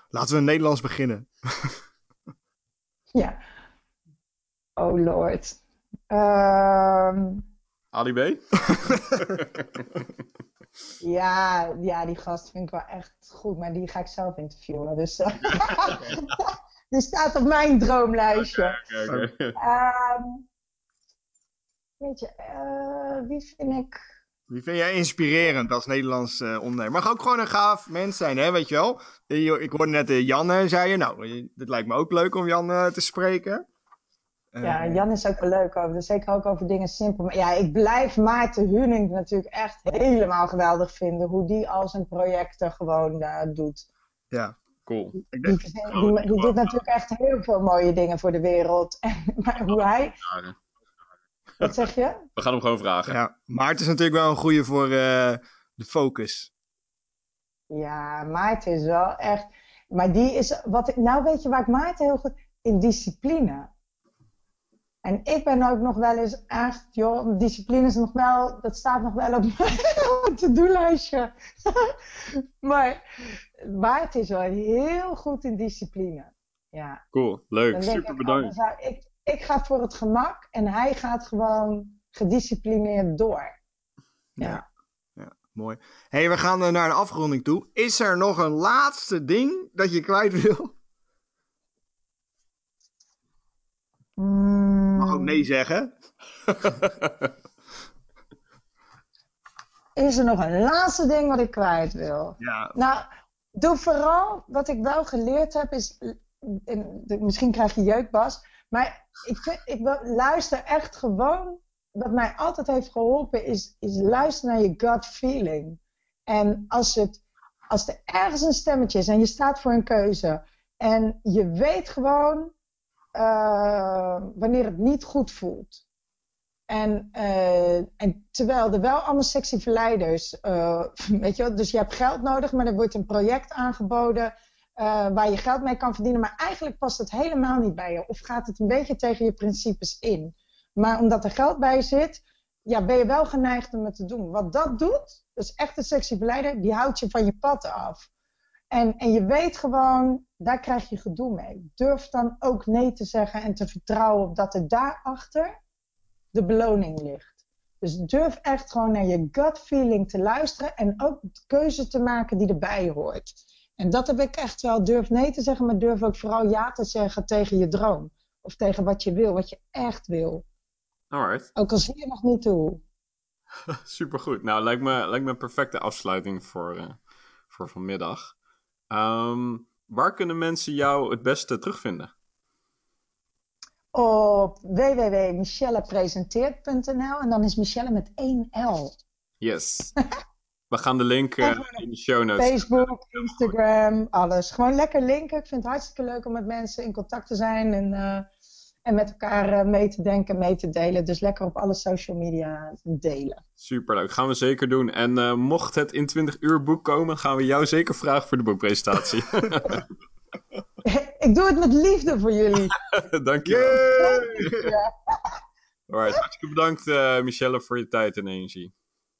Laten 0.09 0.33
we 0.33 0.39
in 0.39 0.45
Nederlands 0.45 0.81
beginnen. 0.81 1.29
ja. 3.21 3.37
Oh 4.73 4.99
lord. 4.99 5.63
Um... 6.07 7.53
Ali 7.89 8.13
B? 8.13 8.19
Ja, 10.99 11.73
ja, 11.79 12.05
die 12.05 12.15
gast 12.15 12.51
vind 12.51 12.63
ik 12.63 12.69
wel 12.69 12.85
echt 12.85 13.31
goed, 13.33 13.57
maar 13.57 13.73
die 13.73 13.89
ga 13.89 13.99
ik 13.99 14.07
zelf 14.07 14.37
interviewen. 14.37 14.95
Dus 14.95 15.19
uh, 15.19 15.27
die 16.89 17.01
staat 17.01 17.35
op 17.35 17.43
mijn 17.43 17.79
droomlijstje. 17.79 18.79
Okay, 18.83 19.23
okay, 19.23 19.47
um, 20.17 20.49
weet 21.97 22.19
je, 22.19 22.33
uh, 22.37 23.27
wie 23.27 23.55
vind 23.55 23.85
ik. 23.85 24.14
Wie 24.45 24.63
vind 24.63 24.77
jij 24.77 24.93
inspirerend 24.93 25.71
als 25.71 25.85
Nederlands 25.85 26.39
uh, 26.39 26.59
ondernemer? 26.61 26.91
Mag 26.91 27.09
ook 27.09 27.21
gewoon 27.21 27.39
een 27.39 27.47
gaaf 27.47 27.89
mens 27.89 28.17
zijn, 28.17 28.37
hè, 28.37 28.51
weet 28.51 28.69
je 28.69 28.75
wel? 28.75 29.01
Ik 29.59 29.71
hoorde 29.71 29.91
net 29.91 30.09
Jan, 30.09 30.69
zei 30.69 30.89
je. 30.89 30.97
Nou, 30.97 31.27
het 31.55 31.69
lijkt 31.69 31.87
me 31.87 31.93
ook 31.93 32.11
leuk 32.11 32.35
om 32.35 32.47
Jan 32.47 32.67
te 32.67 33.01
spreken. 33.01 33.67
Ja, 34.61 34.83
eh, 34.83 34.93
Jan 34.93 35.11
is 35.11 35.27
ook 35.27 35.39
wel 35.39 35.49
leuk 35.49 35.75
over. 35.75 35.93
Dus 35.93 36.05
zeker 36.05 36.33
ook 36.33 36.45
over 36.45 36.67
dingen 36.67 36.87
simpel. 36.87 37.23
Maar 37.23 37.35
ja, 37.35 37.51
ik 37.51 37.71
blijf 37.71 38.17
Maarten 38.17 38.67
Huning 38.67 39.09
natuurlijk 39.09 39.53
echt 39.53 39.79
helemaal 39.83 40.47
geweldig 40.47 40.91
vinden. 40.93 41.27
Hoe 41.27 41.47
die 41.47 41.69
al 41.69 41.89
zijn 41.89 42.07
projecten 42.07 42.71
gewoon 42.71 43.25
doet. 43.53 43.89
Ja, 44.27 44.57
cool. 44.83 45.09
Die, 45.11 45.25
die, 45.29 45.57
die, 45.57 46.41
doet 46.41 46.55
natuurlijk 46.55 46.87
echt 46.87 47.17
heel 47.17 47.43
veel 47.43 47.59
mooie 47.59 47.93
dingen 47.93 48.19
voor 48.19 48.31
de 48.31 48.41
wereld. 48.41 48.99
maar 49.43 49.63
hoe 49.65 49.83
hij... 49.83 50.13
Wat 51.57 51.75
zeg 51.75 51.95
je? 51.95 52.15
We 52.33 52.41
gaan 52.41 52.51
hem 52.51 52.61
gewoon 52.61 52.77
vragen. 52.77 53.13
Ja, 53.13 53.37
Maarten 53.45 53.79
is 53.79 53.87
natuurlijk 53.87 54.17
wel 54.17 54.29
een 54.29 54.35
goede 54.35 54.63
voor 54.63 54.85
uh, 54.85 55.33
de 55.73 55.85
focus. 55.85 56.55
Ja, 57.65 58.23
Maarten 58.23 58.71
is 58.71 58.83
wel 58.83 59.15
echt... 59.15 59.47
Maar 59.87 60.11
die 60.11 60.33
is... 60.33 60.61
Wat 60.65 60.89
ik, 60.89 60.95
nou 60.95 61.23
weet 61.23 61.41
je 61.41 61.49
waar 61.49 61.61
ik 61.61 61.67
Maarten 61.67 62.05
heel 62.05 62.17
goed... 62.17 62.33
In 62.61 62.79
discipline. 62.79 63.69
En 65.05 65.19
ik 65.23 65.43
ben 65.43 65.69
ook 65.69 65.79
nog 65.79 65.95
wel 65.95 66.17
eens 66.17 66.45
echt, 66.45 66.87
joh, 66.91 67.39
discipline 67.39 67.87
is 67.87 67.95
nog 67.95 68.11
wel, 68.11 68.61
dat 68.61 68.77
staat 68.77 69.01
nog 69.01 69.13
wel 69.13 69.33
op 69.33 69.43
mijn 70.23 70.35
to-do-lijstje. 70.35 71.33
maar 72.59 73.03
Bart 73.67 74.15
is 74.15 74.29
wel 74.29 74.41
heel 74.41 75.15
goed 75.15 75.43
in 75.43 75.55
discipline. 75.55 76.33
Ja. 76.69 77.05
Cool, 77.09 77.45
leuk, 77.49 77.83
super 77.83 78.11
ik, 78.11 78.17
bedankt. 78.17 78.57
Ik, 78.77 79.03
ik 79.25 79.43
ga 79.43 79.63
voor 79.65 79.81
het 79.81 79.93
gemak 79.93 80.47
en 80.51 80.67
hij 80.67 80.93
gaat 80.93 81.27
gewoon 81.27 81.99
gedisciplineerd 82.11 83.17
door. 83.17 83.59
Ja. 84.33 84.47
ja. 84.47 84.71
ja 85.13 85.35
mooi. 85.51 85.77
hey, 86.09 86.29
we 86.29 86.37
gaan 86.37 86.59
naar 86.59 86.89
een 86.89 86.95
afronding 86.95 87.43
toe. 87.43 87.67
Is 87.73 87.99
er 87.99 88.17
nog 88.17 88.37
een 88.37 88.51
laatste 88.51 89.25
ding 89.25 89.69
dat 89.73 89.91
je 89.91 89.99
kwijt 89.99 90.41
wil? 90.41 90.75
Mm. 94.13 94.97
Mag 94.97 95.13
ook 95.13 95.21
nee 95.21 95.43
zeggen. 95.43 95.93
Is 99.93 100.17
er 100.17 100.25
nog 100.25 100.43
een 100.43 100.61
laatste 100.61 101.07
ding 101.07 101.27
wat 101.27 101.39
ik 101.39 101.51
kwijt 101.51 101.93
wil? 101.93 102.35
Ja. 102.37 102.71
Nou, 102.73 103.05
doe 103.51 103.77
vooral 103.77 104.43
wat 104.47 104.67
ik 104.67 104.81
wel 104.81 105.05
geleerd 105.05 105.53
heb, 105.53 105.71
is. 105.71 105.97
misschien 107.05 107.51
krijg 107.51 107.75
je 107.75 107.83
jeukbas. 107.83 108.43
Maar 108.75 109.07
ik, 109.23 109.61
ik 109.65 109.99
luister 110.03 110.63
echt 110.63 110.95
gewoon. 110.95 111.59
Wat 111.91 112.11
mij 112.11 112.33
altijd 112.35 112.67
heeft 112.67 112.91
geholpen, 112.91 113.45
is, 113.45 113.75
is 113.79 114.01
luisteren 114.01 114.55
naar 114.55 114.63
je 114.63 114.73
gut 114.77 115.05
feeling. 115.05 115.79
En 116.23 116.65
als, 116.67 116.95
het, 116.95 117.23
als 117.67 117.87
er 117.87 118.01
ergens 118.05 118.41
een 118.41 118.53
stemmetje 118.53 118.99
is 118.99 119.07
en 119.07 119.19
je 119.19 119.25
staat 119.25 119.61
voor 119.61 119.73
een 119.73 119.83
keuze. 119.83 120.43
En 120.77 121.19
je 121.23 121.49
weet 121.49 121.89
gewoon 121.89 122.51
uh, 123.11 124.21
wanneer 124.35 124.65
het 124.65 124.77
niet 124.77 125.03
goed 125.03 125.31
voelt. 125.31 125.87
En, 126.65 127.09
uh, 127.13 127.77
en 127.77 128.27
terwijl 128.31 128.73
er 128.73 128.81
wel 128.81 128.97
allemaal 128.97 129.23
sexy 129.23 129.59
verleiders, 129.59 130.37
uh, 130.41 130.85
weet 131.21 131.35
je 131.35 131.53
dus 131.53 131.71
je 131.71 131.77
hebt 131.77 131.93
geld 131.93 132.21
nodig, 132.21 132.51
maar 132.51 132.65
er 132.65 132.75
wordt 132.75 132.93
een 132.93 133.05
project 133.05 133.51
aangeboden 133.51 134.33
waar 135.13 135.29
je 135.29 135.37
geld 135.37 135.61
mee 135.61 135.77
kan 135.77 135.93
verdienen, 135.93 136.21
maar 136.21 136.33
eigenlijk 136.37 136.77
past 136.77 136.97
het 136.97 137.11
helemaal 137.11 137.59
niet 137.59 137.75
bij 137.75 137.93
je 137.93 138.07
of 138.07 138.19
gaat 138.19 138.47
het 138.47 138.59
een 138.59 138.67
beetje 138.67 138.95
tegen 138.95 139.25
je 139.25 139.33
principes 139.33 139.99
in. 139.99 140.35
Maar 140.73 140.99
omdat 140.99 141.23
er 141.23 141.31
geld 141.31 141.59
bij 141.59 141.81
zit, 141.81 142.23
ja, 142.61 142.85
ben 142.85 142.97
je 142.97 143.05
wel 143.05 143.25
geneigd 143.25 143.73
om 143.73 143.85
het 143.85 143.95
te 143.95 144.05
doen. 144.05 144.31
Wat 144.31 144.53
dat 144.53 144.79
doet, 144.79 145.25
dus 145.33 145.53
echt 145.53 145.77
een 145.77 145.83
sexy 145.83 146.17
verleider, 146.17 146.61
die 146.61 146.73
houdt 146.73 146.99
je 146.99 147.09
van 147.09 147.25
je 147.25 147.37
pad 147.37 147.65
af. 147.65 148.09
En, 148.67 148.97
en 148.97 149.11
je 149.11 149.25
weet 149.25 149.57
gewoon, 149.57 150.25
daar 150.37 150.59
krijg 150.59 150.89
je 150.89 150.97
gedoe 150.97 151.33
mee. 151.33 151.71
Durf 151.75 152.09
dan 152.09 152.35
ook 152.39 152.65
nee 152.65 152.93
te 152.93 153.05
zeggen 153.05 153.41
en 153.41 153.53
te 153.53 153.67
vertrouwen 153.67 154.27
op 154.27 154.35
dat 154.35 154.53
er 154.53 154.67
daarachter 154.67 155.61
de 156.29 156.45
beloning 156.45 156.99
ligt. 156.99 157.45
Dus 157.79 157.95
durf 157.97 158.35
echt 158.35 158.71
gewoon 158.71 158.91
naar 158.91 159.05
je 159.05 159.27
gut 159.31 159.59
feeling 159.59 160.09
te 160.09 160.19
luisteren 160.19 160.75
en 160.75 161.01
ook 161.01 161.21
de 161.21 161.43
keuze 161.47 161.87
te 161.87 161.99
maken 161.99 162.37
die 162.37 162.47
erbij 162.47 162.89
hoort. 162.89 163.33
En 163.75 163.89
dat 163.89 164.07
heb 164.07 164.19
ik 164.19 164.35
echt 164.35 164.61
wel. 164.61 164.83
Durf 164.83 165.09
nee 165.09 165.31
te 165.31 165.41
zeggen, 165.41 165.65
maar 165.65 165.77
durf 165.77 166.03
ook 166.03 166.15
vooral 166.15 166.49
ja 166.49 166.71
te 166.71 166.83
zeggen 166.83 167.25
tegen 167.25 167.57
je 167.57 167.67
droom. 167.67 168.11
Of 168.41 168.55
tegen 168.55 168.83
wat 168.83 169.03
je 169.03 169.13
wil, 169.13 169.33
wat 169.33 169.49
je 169.49 169.59
echt 169.71 170.07
wil. 170.07 170.45
Alright. 171.07 171.49
Ook 171.53 171.71
al 171.71 171.77
zie 171.77 171.99
je 171.99 172.07
nog 172.07 172.23
niet 172.23 172.43
hoe. 172.43 172.79
Supergoed. 173.83 174.43
Nou, 174.43 174.63
lijkt 174.63 174.81
me, 174.81 175.07
lijkt 175.07 175.25
me 175.25 175.31
een 175.31 175.37
perfecte 175.37 175.79
afsluiting 175.79 176.43
voor, 176.43 176.77
uh, 176.77 176.91
voor 177.47 177.69
vanmiddag. 177.69 178.37
Um, 178.87 179.67
waar 179.85 180.13
kunnen 180.13 180.37
mensen 180.37 180.73
jou 180.73 181.11
het 181.11 181.21
beste 181.21 181.59
terugvinden? 181.59 182.13
Op 183.91 184.59
www.michellepresenteert.nl 184.61 187.19
en 187.19 187.29
dan 187.29 187.43
is 187.43 187.55
Michelle 187.55 187.91
met 187.91 188.11
één 188.15 188.47
L. 188.51 188.95
Yes. 189.37 189.91
We 190.67 190.77
gaan 190.77 190.97
de 190.97 191.03
link 191.03 191.37
uh, 191.37 191.59
in 191.75 191.89
de 191.89 191.97
show 191.97 192.23
notes. 192.23 192.49
Facebook, 192.49 193.05
Instagram, 193.09 194.07
alles. 194.09 194.51
Gewoon 194.51 194.75
lekker 194.75 195.01
linken. 195.01 195.37
Ik 195.37 195.47
vind 195.47 195.63
het 195.63 195.71
hartstikke 195.71 196.11
leuk 196.11 196.25
om 196.25 196.33
met 196.33 196.45
mensen 196.45 196.83
in 196.83 196.93
contact 196.93 197.27
te 197.27 197.35
zijn 197.35 197.73
en, 197.73 197.91
uh, 197.91 198.19
en 198.81 198.95
met 198.95 199.09
elkaar 199.09 199.53
uh, 199.53 199.71
mee 199.71 199.87
te 199.87 200.01
denken, 200.01 200.37
mee 200.37 200.55
te 200.55 200.69
delen. 200.69 201.05
Dus 201.05 201.19
lekker 201.19 201.45
op 201.45 201.57
alle 201.57 201.73
social 201.73 202.17
media 202.17 202.73
delen. 202.83 203.45
Superleuk, 203.53 204.11
gaan 204.11 204.27
we 204.27 204.33
zeker 204.33 204.69
doen. 204.69 204.89
En 204.89 205.39
mocht 205.39 205.75
het 205.75 205.91
in 205.91 206.05
20 206.05 206.37
uur 206.39 206.63
boek 206.63 206.83
komen, 206.83 207.17
gaan 207.17 207.35
we 207.35 207.45
jou 207.45 207.65
zeker 207.65 207.95
vragen 207.95 208.27
voor 208.27 208.37
de 208.37 208.43
boekpresentatie. 208.43 209.23
Ik 211.19 211.35
doe 211.35 211.45
het 211.45 211.59
met 211.59 211.73
liefde 211.73 212.19
voor 212.19 212.31
jullie. 212.31 212.67
Dankjewel. 213.23 213.71
Ja. 214.69 214.93
Alright, 215.89 216.17
hartstikke 216.17 216.47
bedankt 216.53 216.85
Michelle 217.23 217.61
voor 217.61 217.77
je 217.77 217.87
tijd 217.87 218.17
en 218.17 218.27
energie. 218.27 218.73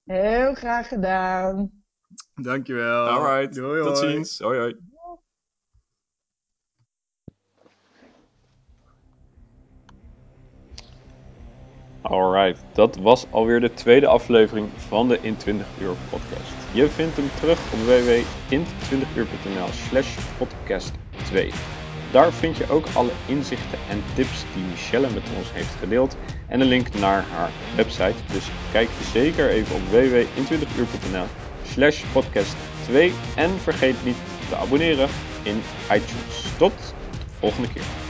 Heel 0.06 0.54
graag 0.54 0.88
gedaan. 0.88 1.72
Dankjewel. 2.42 3.08
Alright, 3.08 3.56
doei, 3.56 3.84
tot 3.84 3.98
hoi. 3.98 4.12
ziens. 4.12 4.40
Hoi 4.40 4.58
hoi. 4.58 4.76
Alright, 12.02 12.64
dat 12.74 12.96
was 12.96 13.26
alweer 13.32 13.60
de 13.60 13.74
tweede 13.74 14.08
aflevering 14.08 14.70
van 14.76 15.08
de 15.08 15.20
In 15.22 15.36
20 15.38 15.68
Uur 15.82 15.96
podcast. 16.10 16.56
Je 16.74 16.90
vindt 16.90 17.18
hem 17.18 17.30
terug 17.34 17.60
op 17.74 17.80
www.in20uur.nl 17.80 19.68
slash 19.72 20.18
podcast 20.38 20.92
2. 21.24 21.52
Daar 22.12 22.34
vind 22.34 22.58
je 22.58 22.70
ook 22.70 22.86
alle 22.96 23.12
inzichten 23.28 23.80
en 23.90 24.04
tips 24.16 24.46
die 24.54 24.64
Michelle 24.64 25.10
met 25.14 25.24
ons 25.38 25.54
heeft 25.54 25.76
gedeeld 25.76 26.18
en 26.48 26.62
een 26.62 26.68
link 26.68 26.94
naar 27.00 27.24
haar 27.30 27.52
website. 27.76 28.16
Dus 28.32 28.50
kijk 28.72 28.90
zeker 29.12 29.50
even 29.50 29.76
op 29.76 29.82
www.in20uur.nl 29.90 31.26
slash 31.64 32.04
podcast 32.14 32.56
2 32.84 33.14
en 33.36 33.50
vergeet 33.60 34.06
niet 34.06 34.18
te 34.50 34.56
abonneren 34.56 35.10
in 35.44 35.62
iTunes. 35.92 36.58
Tot 36.58 36.94
de 37.12 37.18
volgende 37.40 37.68
keer. 37.74 38.05